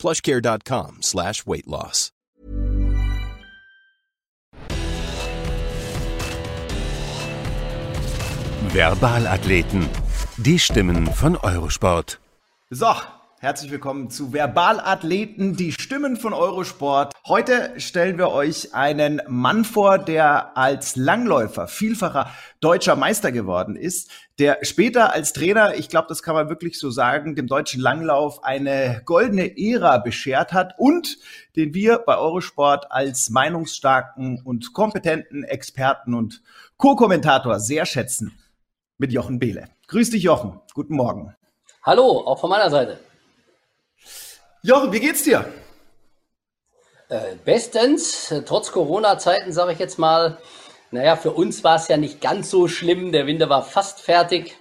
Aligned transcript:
plushcare.com 0.00 0.98
slash 1.02 1.46
weight 1.46 1.66
loss. 1.66 2.10
Verbalathleten. 8.72 9.88
Die 10.36 10.58
Stimmen 10.58 11.06
von 11.12 11.36
Eurosport. 11.36 12.20
So, 12.70 12.94
herzlich 13.42 13.70
willkommen 13.70 14.10
zu 14.10 14.32
Verbalathleten, 14.32 15.56
die 15.56 15.72
Stimmen 15.72 16.18
von 16.18 16.34
Eurosport. 16.34 17.14
Heute 17.26 17.72
stellen 17.80 18.18
wir 18.18 18.28
euch 18.28 18.74
einen 18.74 19.22
Mann 19.28 19.64
vor, 19.64 19.96
der 19.96 20.58
als 20.58 20.94
Langläufer 20.94 21.66
vielfacher 21.66 22.30
deutscher 22.60 22.96
Meister 22.96 23.32
geworden 23.32 23.76
ist, 23.76 24.10
der 24.38 24.58
später 24.60 25.14
als 25.14 25.32
Trainer, 25.32 25.74
ich 25.76 25.88
glaube, 25.88 26.08
das 26.08 26.22
kann 26.22 26.34
man 26.34 26.50
wirklich 26.50 26.78
so 26.78 26.90
sagen, 26.90 27.34
dem 27.34 27.46
deutschen 27.46 27.80
Langlauf 27.80 28.44
eine 28.44 29.00
goldene 29.06 29.56
Ära 29.56 29.96
beschert 29.96 30.52
hat 30.52 30.74
und 30.76 31.16
den 31.56 31.72
wir 31.72 32.00
bei 32.00 32.18
Eurosport 32.18 32.92
als 32.92 33.30
meinungsstarken 33.30 34.42
und 34.44 34.74
kompetenten 34.74 35.44
Experten 35.44 36.12
und 36.12 36.42
Co-Kommentator 36.76 37.58
sehr 37.58 37.86
schätzen 37.86 38.38
mit 38.98 39.14
Jochen 39.14 39.38
Behle. 39.38 39.70
Grüß 39.88 40.10
dich, 40.10 40.24
Jochen. 40.24 40.60
Guten 40.74 40.94
Morgen. 40.94 41.34
Hallo, 41.82 42.22
auch 42.26 42.38
von 42.38 42.50
meiner 42.50 42.68
Seite. 42.68 42.98
Jochen, 44.62 44.92
wie 44.92 45.00
geht's 45.00 45.22
dir? 45.22 45.50
Äh, 47.08 47.36
bestens, 47.46 48.32
trotz 48.44 48.72
Corona-Zeiten 48.72 49.52
sage 49.52 49.72
ich 49.72 49.78
jetzt 49.78 49.98
mal. 49.98 50.36
Naja, 50.90 51.16
für 51.16 51.32
uns 51.32 51.64
war 51.64 51.76
es 51.76 51.88
ja 51.88 51.96
nicht 51.96 52.20
ganz 52.20 52.50
so 52.50 52.68
schlimm. 52.68 53.10
Der 53.10 53.26
Winter 53.26 53.48
war 53.48 53.62
fast 53.62 54.00
fertig. 54.00 54.58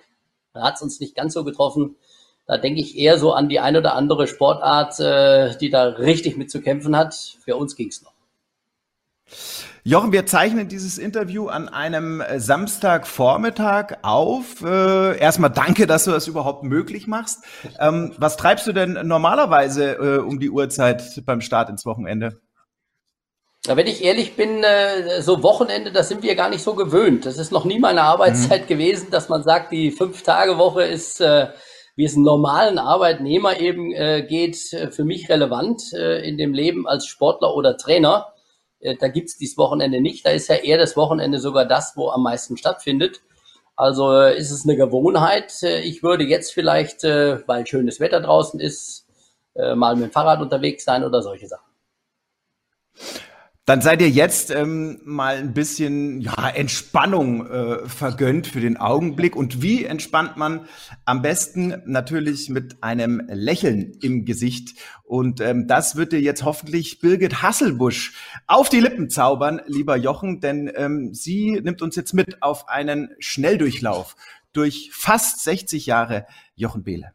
Da 0.54 0.62
hat 0.62 0.76
es 0.76 0.82
uns 0.82 1.02
nicht 1.02 1.16
ganz 1.16 1.34
so 1.34 1.44
getroffen. 1.44 1.98
Da 2.46 2.58
denke 2.58 2.80
ich 2.80 2.98
eher 2.98 3.20
so 3.20 3.34
an 3.34 3.50
die 3.50 3.60
ein 3.60 3.76
oder 3.76 3.94
andere 3.94 4.28
Sportart, 4.28 5.00
äh, 5.02 5.58
die 5.58 5.70
da 5.70 5.84
richtig 5.84 6.38
mit 6.38 6.50
zu 6.50 6.62
kämpfen 6.62 6.96
hat. 6.96 7.14
Für 7.44 7.58
uns 7.58 7.76
ging 7.76 7.90
es 7.90 8.02
noch. 8.02 8.14
Jochen, 9.90 10.12
wir 10.12 10.28
zeichnen 10.28 10.68
dieses 10.68 11.00
Interview 11.00 11.48
an 11.48 11.68
einem 11.68 12.22
äh, 12.22 12.40
Samstagvormittag 12.40 13.98
auf. 14.04 14.62
Äh, 14.62 15.18
erstmal 15.18 15.50
danke, 15.50 15.88
dass 15.88 16.04
du 16.04 16.12
das 16.12 16.28
überhaupt 16.28 16.62
möglich 16.62 17.08
machst. 17.08 17.44
Ähm, 17.80 18.14
was 18.20 18.38
treibst 18.38 18.68
du 18.68 18.72
denn 18.72 19.00
normalerweise 19.08 19.94
äh, 19.94 20.18
um 20.20 20.40
die 20.40 20.52
Uhrzeit 20.52 21.24
beim 21.26 21.42
Start 21.42 21.72
ins 21.72 21.88
Wochenende? 21.88 22.40
Ja, 23.66 23.78
wenn 23.78 23.88
ich 23.88 24.04
ehrlich 24.04 24.36
bin, 24.36 24.64
äh, 24.64 25.24
so 25.24 25.42
Wochenende, 25.42 25.92
das 25.92 26.08
sind 26.08 26.22
wir 26.22 26.36
gar 26.36 26.52
nicht 26.52 26.62
so 26.62 26.76
gewöhnt. 26.76 27.26
Das 27.26 27.40
ist 27.40 27.52
noch 27.52 27.66
nie 27.66 27.80
meine 27.80 28.04
Arbeitszeit 28.04 28.66
mhm. 28.66 28.68
gewesen, 28.68 29.08
dass 29.10 29.28
man 29.28 29.42
sagt, 29.42 29.72
die 29.72 29.90
Fünf-Tage-Woche 29.90 30.84
ist, 30.84 31.20
äh, 31.20 31.48
wie 31.96 32.06
es 32.06 32.14
einen 32.14 32.26
normalen 32.26 32.78
Arbeitnehmer 32.78 33.60
eben 33.60 33.92
äh, 33.92 34.22
geht, 34.22 34.56
für 34.92 35.04
mich 35.04 35.30
relevant 35.30 35.82
in 35.94 36.38
dem 36.38 36.54
Leben 36.54 36.88
als 36.88 37.08
Sportler 37.08 37.56
oder 37.56 37.76
Trainer. 37.76 38.28
Äh, 38.80 38.96
da 38.96 39.08
gibt's 39.08 39.38
dieses 39.38 39.58
Wochenende 39.58 40.02
nicht. 40.02 40.26
Da 40.26 40.32
ist 40.32 40.48
ja 40.48 40.56
eher 40.56 40.78
das 40.78 40.96
Wochenende 40.98 41.40
sogar 41.40 41.66
das, 41.66 41.96
wo 41.96 42.10
am 42.10 42.24
meisten 42.24 42.58
stattfindet. 42.58 43.22
Also 43.76 44.14
äh, 44.14 44.38
ist 44.38 44.52
es 44.52 44.66
eine 44.66 44.76
Gewohnheit. 44.76 45.54
Äh, 45.64 45.82
ich 45.82 46.04
würde 46.04 46.24
jetzt 46.24 46.54
vielleicht, 46.54 47.04
weil 47.04 47.66
schönes 47.68 48.00
Wetter 48.00 48.22
draußen 48.22 48.60
ist, 48.60 49.06
mal 49.76 49.96
mit 49.96 50.06
dem 50.06 50.12
Fahrrad 50.12 50.40
unterwegs 50.42 50.86
sein 50.86 51.04
oder 51.04 51.22
solche 51.22 51.48
Sachen. 51.48 51.66
Dann 53.70 53.84
seid 53.84 54.02
ihr 54.02 54.10
jetzt 54.10 54.50
ähm, 54.50 55.00
mal 55.04 55.36
ein 55.36 55.54
bisschen 55.54 56.22
ja, 56.22 56.50
Entspannung 56.50 57.46
äh, 57.46 57.88
vergönnt 57.88 58.48
für 58.48 58.62
den 58.62 58.78
Augenblick. 58.78 59.36
Und 59.36 59.62
wie 59.62 59.86
entspannt 59.86 60.38
man 60.38 60.66
am 61.06 61.22
besten? 61.22 61.80
Natürlich 61.86 62.50
mit 62.50 62.82
einem 62.82 63.22
Lächeln 63.28 63.96
im 64.02 64.26
Gesicht. 64.26 64.74
Und 65.04 65.40
ähm, 65.40 65.68
das 65.68 65.96
wird 65.96 66.14
dir 66.14 66.20
jetzt 66.20 66.44
hoffentlich 66.44 67.00
Birgit 67.00 67.44
Hasselbusch 67.44 68.16
auf 68.48 68.70
die 68.70 68.80
Lippen 68.80 69.12
zaubern, 69.12 69.62
lieber 69.68 69.96
Jochen, 69.98 70.42
denn 70.42 70.72
ähm, 70.74 71.14
sie 71.14 71.62
nimmt 71.62 71.84
uns 71.84 71.96
jetzt 71.96 72.16
mit 72.16 72.42
auf 72.42 72.70
einen 72.70 73.10
Schnelldurchlauf 73.20 74.16
durch 74.52 74.90
fast 74.94 75.44
60 75.44 75.86
Jahre 75.86 76.26
Jochen 76.56 76.82
Behle. 76.82 77.12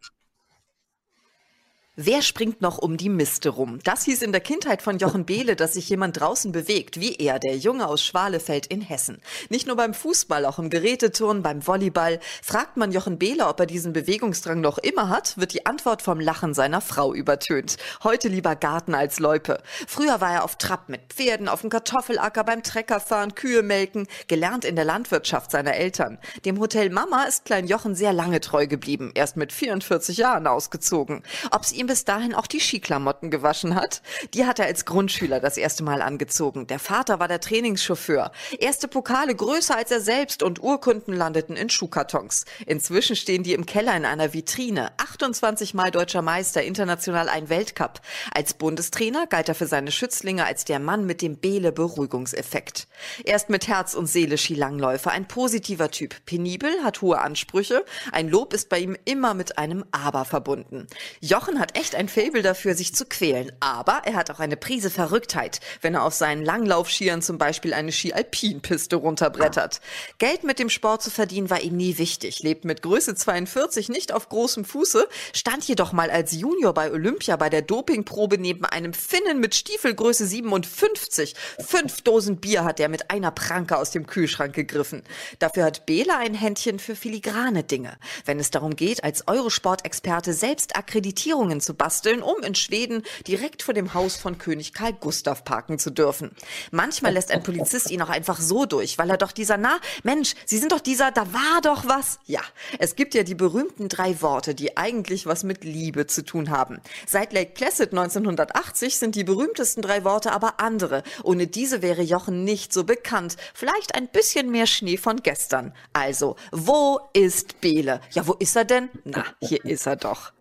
Wer 1.96 2.22
springt 2.22 2.60
noch 2.60 2.78
um 2.78 2.96
die 2.96 3.08
Miste 3.08 3.50
rum? 3.50 3.78
Das 3.84 4.02
hieß 4.02 4.22
in 4.22 4.32
der 4.32 4.40
Kindheit 4.40 4.82
von 4.82 4.98
Jochen 4.98 5.24
Behle, 5.24 5.54
dass 5.54 5.74
sich 5.74 5.88
jemand 5.88 6.18
draußen 6.18 6.50
bewegt, 6.50 6.98
wie 6.98 7.14
er, 7.14 7.38
der 7.38 7.56
Junge 7.56 7.86
aus 7.86 8.02
Schwalefeld 8.02 8.66
in 8.66 8.80
Hessen. 8.80 9.20
Nicht 9.48 9.68
nur 9.68 9.76
beim 9.76 9.94
Fußball, 9.94 10.44
auch 10.44 10.58
im 10.58 10.70
Geräteturnen, 10.70 11.44
beim 11.44 11.64
Volleyball. 11.64 12.18
Fragt 12.42 12.76
man 12.76 12.90
Jochen 12.90 13.16
Behle, 13.16 13.46
ob 13.46 13.60
er 13.60 13.66
diesen 13.66 13.92
Bewegungsdrang 13.92 14.60
noch 14.60 14.78
immer 14.78 15.08
hat, 15.08 15.38
wird 15.38 15.52
die 15.52 15.66
Antwort 15.66 16.02
vom 16.02 16.18
Lachen 16.18 16.52
seiner 16.52 16.80
Frau 16.80 17.14
übertönt. 17.14 17.76
Heute 18.02 18.26
lieber 18.26 18.56
Garten 18.56 18.96
als 18.96 19.20
Loipe. 19.20 19.62
Früher 19.86 20.20
war 20.20 20.32
er 20.32 20.44
auf 20.44 20.56
Trab 20.56 20.88
mit 20.88 21.12
Pferden, 21.12 21.48
auf 21.48 21.60
dem 21.60 21.70
Kartoffelacker, 21.70 22.42
beim 22.42 22.64
Treckerfahren, 22.64 23.36
Kühe 23.36 23.62
melken, 23.62 24.08
gelernt 24.26 24.64
in 24.64 24.74
der 24.74 24.84
Landwirtschaft 24.84 25.52
seiner 25.52 25.74
Eltern. 25.74 26.18
Dem 26.44 26.58
Hotel 26.58 26.90
Mama 26.90 27.22
ist 27.22 27.44
Klein 27.44 27.68
Jochen 27.68 27.94
sehr 27.94 28.12
lange 28.12 28.40
treu 28.40 28.66
geblieben, 28.66 29.12
erst 29.14 29.36
mit 29.36 29.52
44 29.52 30.16
Jahren 30.16 30.48
ausgezogen. 30.48 31.22
Ob's 31.52 31.70
ihm 31.70 31.83
bis 31.86 32.04
dahin 32.04 32.34
auch 32.34 32.46
die 32.46 32.60
Skiklamotten 32.60 33.30
gewaschen 33.30 33.74
hat. 33.74 34.02
Die 34.34 34.46
hat 34.46 34.58
er 34.58 34.66
als 34.66 34.84
Grundschüler 34.84 35.40
das 35.40 35.56
erste 35.56 35.82
Mal 35.82 36.02
angezogen. 36.02 36.66
Der 36.66 36.78
Vater 36.78 37.18
war 37.20 37.28
der 37.28 37.40
Trainingschauffeur. 37.40 38.32
Erste 38.58 38.88
Pokale 38.88 39.34
größer 39.34 39.76
als 39.76 39.90
er 39.90 40.00
selbst 40.00 40.42
und 40.42 40.62
Urkunden 40.62 41.14
landeten 41.14 41.56
in 41.56 41.70
Schuhkartons. 41.70 42.44
Inzwischen 42.66 43.16
stehen 43.16 43.42
die 43.42 43.52
im 43.52 43.66
Keller 43.66 43.96
in 43.96 44.04
einer 44.04 44.32
Vitrine. 44.32 44.92
28 44.98 45.74
Mal 45.74 45.90
deutscher 45.90 46.22
Meister, 46.22 46.62
international 46.62 47.28
ein 47.28 47.48
Weltcup. 47.48 48.00
Als 48.34 48.54
Bundestrainer 48.54 49.26
galt 49.26 49.48
er 49.48 49.54
für 49.54 49.66
seine 49.66 49.92
Schützlinge 49.92 50.44
als 50.44 50.64
der 50.64 50.78
Mann 50.78 51.06
mit 51.06 51.22
dem 51.22 51.36
Behle-Beruhigungseffekt. 51.36 52.88
Er 53.24 53.36
ist 53.36 53.50
mit 53.50 53.68
Herz 53.68 53.94
und 53.94 54.06
Seele 54.06 54.38
Skilangläufer, 54.38 55.10
ein 55.10 55.26
positiver 55.26 55.90
Typ. 55.90 56.14
Penibel, 56.26 56.70
hat 56.82 57.02
hohe 57.02 57.20
Ansprüche. 57.20 57.84
Ein 58.12 58.28
Lob 58.28 58.52
ist 58.52 58.68
bei 58.68 58.78
ihm 58.78 58.96
immer 59.04 59.34
mit 59.34 59.58
einem 59.58 59.84
Aber 59.90 60.24
verbunden. 60.24 60.86
Jochen 61.20 61.58
hat 61.60 61.73
echt 61.74 61.94
ein 61.94 62.08
Faible 62.08 62.42
dafür, 62.42 62.74
sich 62.74 62.94
zu 62.94 63.04
quälen. 63.04 63.52
Aber 63.60 64.02
er 64.04 64.14
hat 64.14 64.30
auch 64.30 64.40
eine 64.40 64.56
Prise 64.56 64.90
Verrücktheit, 64.90 65.60
wenn 65.80 65.94
er 65.94 66.04
auf 66.04 66.14
seinen 66.14 66.44
Langlaufskiern 66.44 67.22
zum 67.22 67.38
Beispiel 67.38 67.74
eine 67.74 67.92
Ski-Alpin-Piste 67.92 68.96
runterbrettert. 68.96 69.80
Geld 70.18 70.44
mit 70.44 70.58
dem 70.58 70.70
Sport 70.70 71.02
zu 71.02 71.10
verdienen 71.10 71.50
war 71.50 71.60
ihm 71.60 71.76
nie 71.76 71.98
wichtig, 71.98 72.42
lebt 72.42 72.64
mit 72.64 72.82
Größe 72.82 73.14
42 73.14 73.88
nicht 73.88 74.12
auf 74.12 74.28
großem 74.28 74.64
Fuße, 74.64 75.08
stand 75.32 75.64
jedoch 75.64 75.92
mal 75.92 76.10
als 76.10 76.32
Junior 76.32 76.72
bei 76.74 76.90
Olympia 76.90 77.36
bei 77.36 77.50
der 77.50 77.62
Dopingprobe 77.62 78.38
neben 78.38 78.64
einem 78.64 78.94
Finnen 78.94 79.40
mit 79.40 79.54
Stiefelgröße 79.54 80.26
57. 80.26 81.34
Fünf 81.58 82.02
Dosen 82.02 82.38
Bier 82.38 82.64
hat 82.64 82.80
er 82.80 82.88
mit 82.88 83.10
einer 83.10 83.30
Pranke 83.30 83.76
aus 83.76 83.90
dem 83.90 84.06
Kühlschrank 84.06 84.54
gegriffen. 84.54 85.02
Dafür 85.38 85.64
hat 85.64 85.86
Bela 85.86 86.18
ein 86.18 86.34
Händchen 86.34 86.78
für 86.78 86.96
filigrane 86.96 87.64
Dinge. 87.64 87.96
Wenn 88.24 88.38
es 88.38 88.50
darum 88.50 88.76
geht, 88.76 89.02
als 89.04 89.26
Eurosport-Experte 89.26 90.32
selbst 90.32 90.76
Akkreditierungen 90.76 91.60
zu 91.64 91.74
basteln, 91.74 92.22
um 92.22 92.42
in 92.42 92.54
Schweden 92.54 93.02
direkt 93.26 93.62
vor 93.62 93.74
dem 93.74 93.94
Haus 93.94 94.16
von 94.16 94.38
König 94.38 94.72
Karl 94.72 94.92
Gustav 94.92 95.44
parken 95.44 95.78
zu 95.78 95.90
dürfen. 95.90 96.30
Manchmal 96.70 97.14
lässt 97.14 97.30
ein 97.30 97.42
Polizist 97.42 97.90
ihn 97.90 98.02
auch 98.02 98.08
einfach 98.08 98.40
so 98.40 98.66
durch, 98.66 98.98
weil 98.98 99.10
er 99.10 99.16
doch 99.16 99.32
dieser, 99.32 99.56
na, 99.56 99.78
Mensch, 100.02 100.34
Sie 100.46 100.58
sind 100.58 100.72
doch 100.72 100.80
dieser, 100.80 101.10
da 101.10 101.32
war 101.32 101.60
doch 101.62 101.86
was. 101.86 102.18
Ja, 102.26 102.40
es 102.78 102.96
gibt 102.96 103.14
ja 103.14 103.22
die 103.22 103.34
berühmten 103.34 103.88
drei 103.88 104.20
Worte, 104.20 104.54
die 104.54 104.76
eigentlich 104.76 105.26
was 105.26 105.44
mit 105.44 105.64
Liebe 105.64 106.06
zu 106.06 106.24
tun 106.24 106.50
haben. 106.50 106.80
Seit 107.06 107.32
Lake 107.32 107.52
Placid 107.54 107.90
1980 107.90 108.98
sind 108.98 109.14
die 109.14 109.24
berühmtesten 109.24 109.82
drei 109.82 110.04
Worte 110.04 110.32
aber 110.32 110.60
andere. 110.60 111.02
Ohne 111.22 111.46
diese 111.46 111.82
wäre 111.82 112.02
Jochen 112.02 112.44
nicht 112.44 112.72
so 112.72 112.84
bekannt. 112.84 113.36
Vielleicht 113.54 113.94
ein 113.94 114.08
bisschen 114.08 114.50
mehr 114.50 114.66
Schnee 114.66 114.96
von 114.96 115.22
gestern. 115.22 115.72
Also, 115.92 116.36
wo 116.52 117.00
ist 117.12 117.60
Bele? 117.60 118.00
Ja, 118.10 118.26
wo 118.26 118.34
ist 118.34 118.56
er 118.56 118.64
denn? 118.64 118.90
Na, 119.04 119.24
hier 119.40 119.64
ist 119.64 119.86
er 119.86 119.96
doch. 119.96 120.32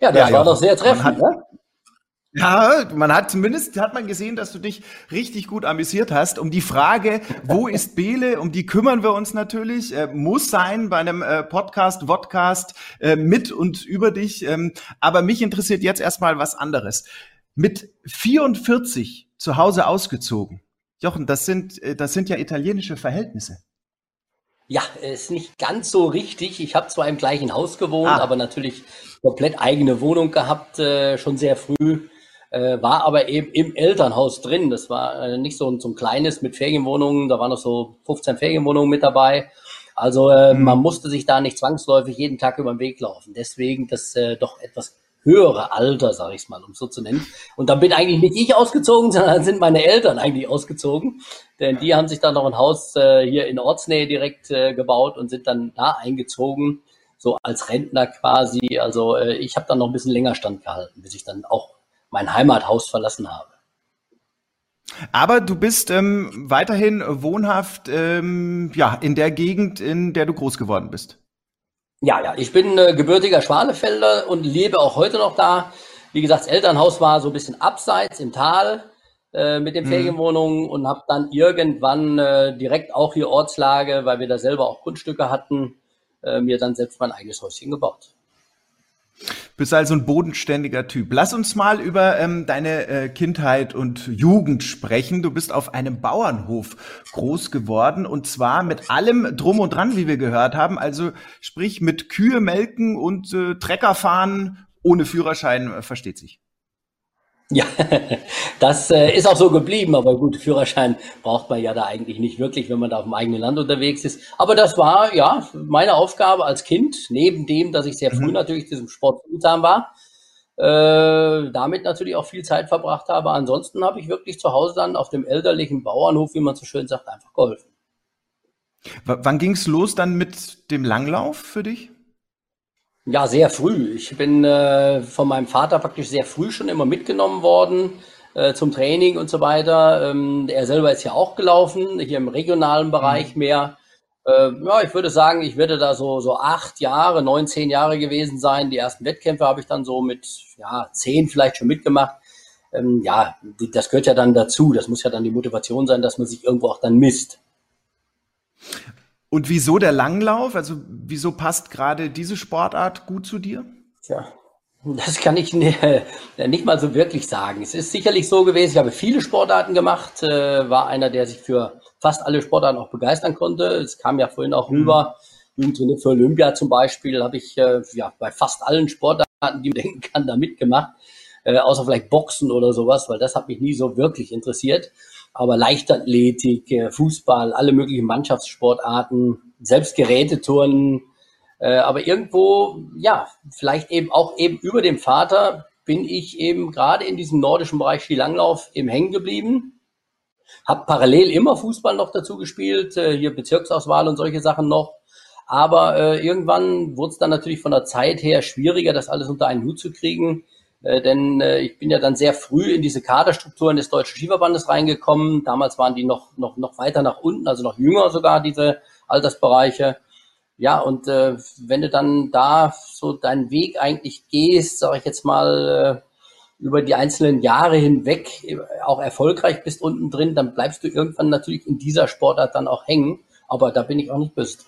Ja, 0.00 0.12
das 0.12 0.30
ja, 0.30 0.36
war 0.36 0.44
doch 0.44 0.56
sehr 0.56 0.76
treffend, 0.76 1.04
hat, 1.04 1.18
ne? 1.18 1.42
Ja, 2.32 2.84
man 2.94 3.12
hat 3.12 3.30
zumindest 3.30 3.80
hat 3.80 3.94
man 3.94 4.06
gesehen, 4.06 4.36
dass 4.36 4.52
du 4.52 4.58
dich 4.58 4.82
richtig 5.10 5.46
gut 5.46 5.64
amüsiert 5.64 6.12
hast. 6.12 6.38
Um 6.38 6.50
die 6.50 6.60
Frage, 6.60 7.20
wo 7.42 7.68
ist 7.68 7.96
Bele, 7.96 8.38
um 8.38 8.52
die 8.52 8.66
kümmern 8.66 9.02
wir 9.02 9.14
uns 9.14 9.34
natürlich. 9.34 9.94
Äh, 9.96 10.08
muss 10.08 10.50
sein 10.50 10.88
bei 10.90 10.98
einem 10.98 11.22
äh, 11.22 11.42
Podcast, 11.42 12.04
Vodcast 12.06 12.74
äh, 13.00 13.16
mit 13.16 13.50
und 13.50 13.84
über 13.84 14.10
dich. 14.10 14.44
Ähm, 14.46 14.72
aber 15.00 15.22
mich 15.22 15.42
interessiert 15.42 15.82
jetzt 15.82 16.00
erstmal 16.00 16.38
was 16.38 16.54
anderes. 16.54 17.04
mit 17.54 17.90
44 18.06 19.30
zu 19.36 19.56
Hause 19.56 19.86
ausgezogen. 19.86 20.60
Jochen, 21.00 21.26
das 21.26 21.44
sind, 21.46 21.82
äh, 21.82 21.96
das 21.96 22.12
sind 22.12 22.28
ja 22.28 22.36
italienische 22.36 22.96
Verhältnisse. 22.96 23.58
Ja, 24.70 24.82
ist 25.00 25.30
nicht 25.30 25.58
ganz 25.58 25.90
so 25.90 26.06
richtig. 26.06 26.60
Ich 26.60 26.74
habe 26.74 26.88
zwar 26.88 27.08
im 27.08 27.16
gleichen 27.16 27.54
Haus 27.54 27.78
gewohnt, 27.78 28.10
ah. 28.10 28.18
aber 28.18 28.36
natürlich 28.36 28.84
komplett 29.22 29.58
eigene 29.58 30.02
Wohnung 30.02 30.30
gehabt, 30.30 30.78
äh, 30.78 31.16
schon 31.16 31.38
sehr 31.38 31.56
früh. 31.56 32.08
Äh, 32.50 32.80
war 32.82 33.04
aber 33.04 33.28
eben 33.28 33.50
im 33.52 33.74
Elternhaus 33.74 34.42
drin. 34.42 34.68
Das 34.68 34.90
war 34.90 35.22
äh, 35.22 35.38
nicht 35.38 35.56
so 35.56 35.70
ein, 35.70 35.80
so 35.80 35.88
ein 35.88 35.94
kleines 35.94 36.42
mit 36.42 36.54
Ferienwohnungen, 36.54 37.28
da 37.28 37.38
waren 37.38 37.50
noch 37.50 37.58
so 37.58 37.96
15 38.04 38.36
Ferienwohnungen 38.36 38.90
mit 38.90 39.02
dabei. 39.02 39.50
Also 39.94 40.30
äh, 40.30 40.52
mhm. 40.54 40.64
man 40.64 40.78
musste 40.78 41.08
sich 41.08 41.24
da 41.24 41.40
nicht 41.40 41.58
zwangsläufig 41.58 42.16
jeden 42.16 42.38
Tag 42.38 42.58
über 42.58 42.72
den 42.72 42.78
Weg 42.78 43.00
laufen. 43.00 43.32
Deswegen 43.34 43.88
das 43.88 44.14
äh, 44.16 44.36
doch 44.36 44.60
etwas 44.60 44.98
höhere 45.22 45.72
Alter, 45.72 46.12
sage 46.12 46.34
ich 46.34 46.48
mal, 46.48 46.62
um 46.62 46.74
so 46.74 46.86
zu 46.86 47.02
nennen. 47.02 47.26
Und 47.56 47.68
dann 47.70 47.80
bin 47.80 47.92
eigentlich 47.92 48.20
nicht 48.20 48.36
ich 48.36 48.54
ausgezogen, 48.54 49.12
sondern 49.12 49.44
sind 49.44 49.60
meine 49.60 49.84
Eltern 49.84 50.18
eigentlich 50.18 50.48
ausgezogen. 50.48 51.20
Denn 51.60 51.78
die 51.78 51.94
haben 51.94 52.08
sich 52.08 52.20
dann 52.20 52.34
noch 52.34 52.46
ein 52.46 52.56
Haus 52.56 52.94
äh, 52.96 53.28
hier 53.28 53.46
in 53.46 53.58
Ortsnähe 53.58 54.06
direkt 54.06 54.50
äh, 54.50 54.74
gebaut 54.74 55.18
und 55.18 55.28
sind 55.28 55.46
dann 55.46 55.72
da 55.74 55.98
eingezogen, 56.00 56.82
so 57.16 57.36
als 57.42 57.68
Rentner 57.68 58.06
quasi. 58.06 58.78
Also 58.78 59.16
äh, 59.16 59.34
ich 59.34 59.56
habe 59.56 59.66
dann 59.68 59.78
noch 59.78 59.86
ein 59.86 59.92
bisschen 59.92 60.12
länger 60.12 60.34
standgehalten, 60.34 61.02
bis 61.02 61.14
ich 61.14 61.24
dann 61.24 61.44
auch 61.44 61.74
mein 62.10 62.32
Heimathaus 62.32 62.88
verlassen 62.88 63.28
habe. 63.30 63.48
Aber 65.12 65.40
du 65.40 65.54
bist 65.54 65.90
ähm, 65.90 66.46
weiterhin 66.50 67.02
wohnhaft 67.06 67.88
ähm, 67.88 68.72
ja, 68.74 68.94
in 68.94 69.14
der 69.14 69.30
Gegend, 69.30 69.80
in 69.80 70.12
der 70.12 70.26
du 70.26 70.32
groß 70.32 70.58
geworden 70.58 70.90
bist. 70.90 71.18
Ja, 72.00 72.22
ja, 72.22 72.34
ich 72.36 72.52
bin 72.52 72.78
äh, 72.78 72.94
gebürtiger 72.94 73.42
Schwalefelder 73.42 74.28
und 74.28 74.44
lebe 74.44 74.78
auch 74.78 74.94
heute 74.94 75.18
noch 75.18 75.34
da. 75.34 75.72
Wie 76.12 76.22
gesagt, 76.22 76.42
das 76.42 76.48
Elternhaus 76.48 77.00
war 77.00 77.20
so 77.20 77.30
ein 77.30 77.32
bisschen 77.32 77.60
abseits 77.60 78.20
im 78.20 78.32
Tal 78.32 78.84
äh, 79.32 79.58
mit 79.58 79.74
den 79.74 79.84
mhm. 79.84 79.88
Ferienwohnungen 79.88 80.68
und 80.68 80.86
habe 80.86 81.02
dann 81.08 81.32
irgendwann 81.32 82.18
äh, 82.20 82.56
direkt 82.56 82.94
auch 82.94 83.14
hier 83.14 83.28
Ortslage, 83.28 84.04
weil 84.04 84.20
wir 84.20 84.28
da 84.28 84.38
selber 84.38 84.68
auch 84.68 84.82
Grundstücke 84.82 85.28
hatten, 85.28 85.74
äh, 86.22 86.40
mir 86.40 86.58
dann 86.58 86.76
selbst 86.76 87.00
mein 87.00 87.10
eigenes 87.10 87.42
Häuschen 87.42 87.72
gebaut. 87.72 88.14
Bist 89.56 89.74
also 89.74 89.94
ein 89.94 90.06
bodenständiger 90.06 90.86
Typ. 90.86 91.12
Lass 91.12 91.34
uns 91.34 91.56
mal 91.56 91.80
über 91.80 92.18
ähm, 92.18 92.46
deine 92.46 92.86
äh, 92.86 93.08
Kindheit 93.08 93.74
und 93.74 94.06
Jugend 94.06 94.62
sprechen. 94.62 95.22
Du 95.22 95.32
bist 95.32 95.52
auf 95.52 95.74
einem 95.74 96.00
Bauernhof 96.00 96.76
groß 97.12 97.50
geworden 97.50 98.06
und 98.06 98.26
zwar 98.26 98.62
mit 98.62 98.90
allem 98.90 99.36
drum 99.36 99.58
und 99.58 99.70
dran, 99.70 99.96
wie 99.96 100.06
wir 100.06 100.16
gehört 100.16 100.54
haben. 100.54 100.78
Also 100.78 101.10
sprich 101.40 101.80
mit 101.80 102.08
Kühe 102.08 102.40
melken 102.40 102.96
und 102.96 103.32
äh, 103.34 103.56
Trecker 103.56 103.94
fahren 103.94 104.66
ohne 104.82 105.04
Führerschein, 105.04 105.72
äh, 105.72 105.82
versteht 105.82 106.18
sich. 106.18 106.40
Ja, 107.50 107.64
das 108.60 108.90
äh, 108.90 109.16
ist 109.16 109.26
auch 109.26 109.36
so 109.36 109.50
geblieben, 109.50 109.94
aber 109.94 110.16
gut, 110.16 110.36
Führerschein 110.36 110.96
braucht 111.22 111.48
man 111.48 111.62
ja 111.62 111.72
da 111.72 111.84
eigentlich 111.84 112.18
nicht 112.18 112.38
wirklich, 112.38 112.68
wenn 112.68 112.78
man 112.78 112.90
da 112.90 112.98
auf 112.98 113.04
dem 113.04 113.14
eigenen 113.14 113.40
Land 113.40 113.58
unterwegs 113.58 114.04
ist. 114.04 114.20
Aber 114.36 114.54
das 114.54 114.76
war 114.76 115.14
ja 115.14 115.48
meine 115.54 115.94
Aufgabe 115.94 116.44
als 116.44 116.64
Kind, 116.64 116.96
neben 117.08 117.46
dem, 117.46 117.72
dass 117.72 117.86
ich 117.86 117.96
sehr 117.96 118.10
früh 118.10 118.26
mhm. 118.26 118.32
natürlich 118.32 118.66
diesem 118.66 118.88
Sport 118.88 119.22
zugetan 119.24 119.62
war, 119.62 119.94
äh, 120.56 121.50
damit 121.50 121.84
natürlich 121.84 122.16
auch 122.16 122.26
viel 122.26 122.42
Zeit 122.42 122.68
verbracht 122.68 123.08
habe. 123.08 123.30
Ansonsten 123.30 123.82
habe 123.82 123.98
ich 123.98 124.08
wirklich 124.08 124.38
zu 124.38 124.52
Hause 124.52 124.74
dann 124.76 124.94
auf 124.94 125.08
dem 125.08 125.24
elterlichen 125.26 125.82
Bauernhof, 125.82 126.34
wie 126.34 126.40
man 126.40 126.54
so 126.54 126.66
schön 126.66 126.86
sagt, 126.86 127.08
einfach 127.08 127.32
geholfen. 127.32 127.70
W 129.06 129.16
wann 129.22 129.38
ging's 129.38 129.66
los 129.66 129.94
dann 129.94 130.14
mit 130.16 130.70
dem 130.70 130.84
Langlauf 130.84 131.38
für 131.38 131.62
dich? 131.62 131.90
Ja, 133.10 133.26
sehr 133.26 133.48
früh. 133.48 133.94
Ich 133.94 134.14
bin 134.18 134.44
äh, 134.44 135.02
von 135.02 135.28
meinem 135.28 135.46
Vater 135.46 135.78
praktisch 135.78 136.08
sehr 136.08 136.26
früh 136.26 136.50
schon 136.50 136.68
immer 136.68 136.84
mitgenommen 136.84 137.40
worden 137.40 137.92
äh, 138.34 138.52
zum 138.52 138.70
Training 138.70 139.16
und 139.16 139.30
so 139.30 139.40
weiter. 139.40 140.10
Ähm, 140.10 140.46
er 140.50 140.66
selber 140.66 140.92
ist 140.92 141.04
ja 141.04 141.12
auch 141.12 141.34
gelaufen, 141.34 141.98
hier 142.00 142.18
im 142.18 142.28
regionalen 142.28 142.90
Bereich 142.90 143.34
mhm. 143.34 143.38
mehr. 143.38 143.78
Äh, 144.26 144.50
ja, 144.62 144.82
ich 144.82 144.92
würde 144.92 145.08
sagen, 145.08 145.40
ich 145.40 145.56
werde 145.56 145.78
da 145.78 145.94
so, 145.94 146.20
so 146.20 146.36
acht 146.36 146.80
Jahre, 146.80 147.22
neun, 147.22 147.46
zehn 147.46 147.70
Jahre 147.70 147.98
gewesen 147.98 148.38
sein. 148.38 148.68
Die 148.68 148.76
ersten 148.76 149.06
Wettkämpfe 149.06 149.46
habe 149.46 149.60
ich 149.60 149.66
dann 149.66 149.86
so 149.86 150.02
mit 150.02 150.26
ja, 150.58 150.90
zehn 150.92 151.28
vielleicht 151.30 151.56
schon 151.56 151.66
mitgemacht. 151.66 152.16
Ähm, 152.74 153.00
ja, 153.02 153.36
das 153.72 153.88
gehört 153.88 154.04
ja 154.04 154.12
dann 154.12 154.34
dazu. 154.34 154.74
Das 154.74 154.86
muss 154.86 155.02
ja 155.02 155.08
dann 155.08 155.24
die 155.24 155.30
Motivation 155.30 155.86
sein, 155.86 156.02
dass 156.02 156.18
man 156.18 156.26
sich 156.26 156.44
irgendwo 156.44 156.68
auch 156.68 156.80
dann 156.80 156.98
misst. 156.98 157.38
Und 159.30 159.48
wieso 159.48 159.78
der 159.78 159.92
Langlauf? 159.92 160.56
Also 160.56 160.76
wieso 160.88 161.32
passt 161.32 161.70
gerade 161.70 162.10
diese 162.10 162.36
Sportart 162.36 163.06
gut 163.06 163.26
zu 163.26 163.38
dir? 163.38 163.64
Tja, 164.02 164.26
das 164.84 165.20
kann 165.20 165.36
ich 165.36 165.52
nicht 165.52 166.64
mal 166.64 166.78
so 166.78 166.94
wirklich 166.94 167.26
sagen. 167.26 167.62
Es 167.62 167.74
ist 167.74 167.92
sicherlich 167.92 168.28
so 168.28 168.44
gewesen, 168.44 168.72
ich 168.72 168.78
habe 168.78 168.90
viele 168.90 169.20
Sportarten 169.20 169.74
gemacht, 169.74 170.22
äh, 170.22 170.70
war 170.70 170.86
einer, 170.86 171.10
der 171.10 171.26
sich 171.26 171.38
für 171.38 171.80
fast 172.00 172.24
alle 172.24 172.40
Sportarten 172.40 172.78
auch 172.78 172.90
begeistern 172.90 173.34
konnte. 173.34 173.64
Es 173.64 173.98
kam 173.98 174.18
ja 174.18 174.28
vorhin 174.28 174.54
auch 174.54 174.70
rüber, 174.70 175.16
mhm. 175.56 175.74
für 175.74 176.08
Olympia 176.08 176.54
zum 176.54 176.70
Beispiel, 176.70 177.22
habe 177.22 177.36
ich 177.36 177.58
äh, 177.58 177.82
ja, 177.92 178.14
bei 178.18 178.30
fast 178.30 178.62
allen 178.62 178.88
Sportarten, 178.88 179.62
die 179.62 179.70
man 179.70 179.74
denken 179.82 180.00
kann, 180.00 180.26
da 180.26 180.36
mitgemacht. 180.36 180.92
Äh, 181.44 181.58
außer 181.58 181.84
vielleicht 181.84 182.08
Boxen 182.08 182.50
oder 182.50 182.72
sowas, 182.72 183.08
weil 183.08 183.18
das 183.18 183.34
hat 183.34 183.48
mich 183.48 183.60
nie 183.60 183.74
so 183.74 183.96
wirklich 183.96 184.32
interessiert 184.32 184.90
aber 185.32 185.56
Leichtathletik, 185.56 186.70
äh, 186.70 186.90
Fußball, 186.90 187.52
alle 187.52 187.72
möglichen 187.72 188.06
Mannschaftssportarten, 188.06 189.54
selbst 189.60 189.96
Geräteturnen. 189.96 191.02
Äh, 191.58 191.76
aber 191.76 192.06
irgendwo, 192.06 192.84
ja, 192.96 193.28
vielleicht 193.50 193.90
eben 193.90 194.12
auch 194.12 194.36
eben 194.38 194.58
über 194.58 194.82
dem 194.82 194.98
Vater 194.98 195.66
bin 195.84 196.04
ich 196.04 196.38
eben 196.38 196.70
gerade 196.70 197.04
in 197.04 197.16
diesem 197.16 197.40
nordischen 197.40 197.78
Bereich 197.78 198.02
Skilanglauf 198.02 198.70
eben 198.74 198.88
hängen 198.88 199.10
geblieben. 199.10 199.80
Hab 200.66 200.86
parallel 200.86 201.30
immer 201.30 201.56
Fußball 201.56 201.96
noch 201.96 202.10
dazu 202.10 202.36
gespielt, 202.36 202.96
äh, 202.96 203.16
hier 203.16 203.34
Bezirksauswahl 203.34 204.06
und 204.06 204.16
solche 204.16 204.40
Sachen 204.40 204.68
noch. 204.68 204.94
Aber 205.46 205.96
äh, 205.96 206.24
irgendwann 206.24 206.96
wurde 206.96 207.12
es 207.12 207.18
dann 207.18 207.30
natürlich 207.30 207.62
von 207.62 207.70
der 207.70 207.86
Zeit 207.86 208.22
her 208.22 208.42
schwieriger, 208.42 208.92
das 208.92 209.08
alles 209.08 209.28
unter 209.28 209.46
einen 209.46 209.64
Hut 209.64 209.78
zu 209.78 209.90
kriegen. 209.90 210.44
Äh, 210.82 211.02
denn 211.02 211.40
äh, 211.40 211.60
ich 211.60 211.78
bin 211.78 211.90
ja 211.90 211.98
dann 211.98 212.16
sehr 212.16 212.34
früh 212.34 212.72
in 212.72 212.82
diese 212.82 213.02
Kaderstrukturen 213.02 213.76
des 213.76 213.88
Deutschen 213.88 214.16
Skiverbandes 214.16 214.68
reingekommen. 214.68 215.44
Damals 215.44 215.78
waren 215.78 215.94
die 215.94 216.04
noch, 216.04 216.36
noch, 216.36 216.56
noch 216.56 216.78
weiter 216.78 217.02
nach 217.02 217.20
unten, 217.20 217.48
also 217.48 217.62
noch 217.62 217.78
jünger 217.78 218.10
sogar, 218.10 218.40
diese 218.40 218.80
Altersbereiche. 219.06 219.96
Ja, 220.56 220.80
und 220.80 221.06
äh, 221.08 221.36
wenn 221.66 221.82
du 221.82 221.88
dann 221.88 222.30
da 222.32 222.74
so 222.92 223.12
deinen 223.12 223.50
Weg 223.50 223.80
eigentlich 223.80 224.28
gehst, 224.28 224.78
sage 224.80 224.98
ich 224.98 225.04
jetzt 225.04 225.24
mal, 225.24 226.02
äh, 226.04 226.08
über 226.58 226.82
die 226.82 226.94
einzelnen 226.94 227.42
Jahre 227.42 227.76
hinweg 227.76 228.42
äh, 228.44 228.58
auch 228.84 229.00
erfolgreich 229.00 229.62
bist 229.62 229.80
unten 229.80 230.10
drin, 230.10 230.34
dann 230.34 230.54
bleibst 230.54 230.82
du 230.82 230.88
irgendwann 230.88 231.28
natürlich 231.28 231.66
in 231.66 231.78
dieser 231.78 232.08
Sportart 232.08 232.54
dann 232.54 232.68
auch 232.68 232.86
hängen. 232.86 233.20
Aber 233.46 233.70
da 233.70 233.82
bin 233.82 233.98
ich 233.98 234.10
auch 234.10 234.18
nicht 234.18 234.34
böse. 234.34 234.58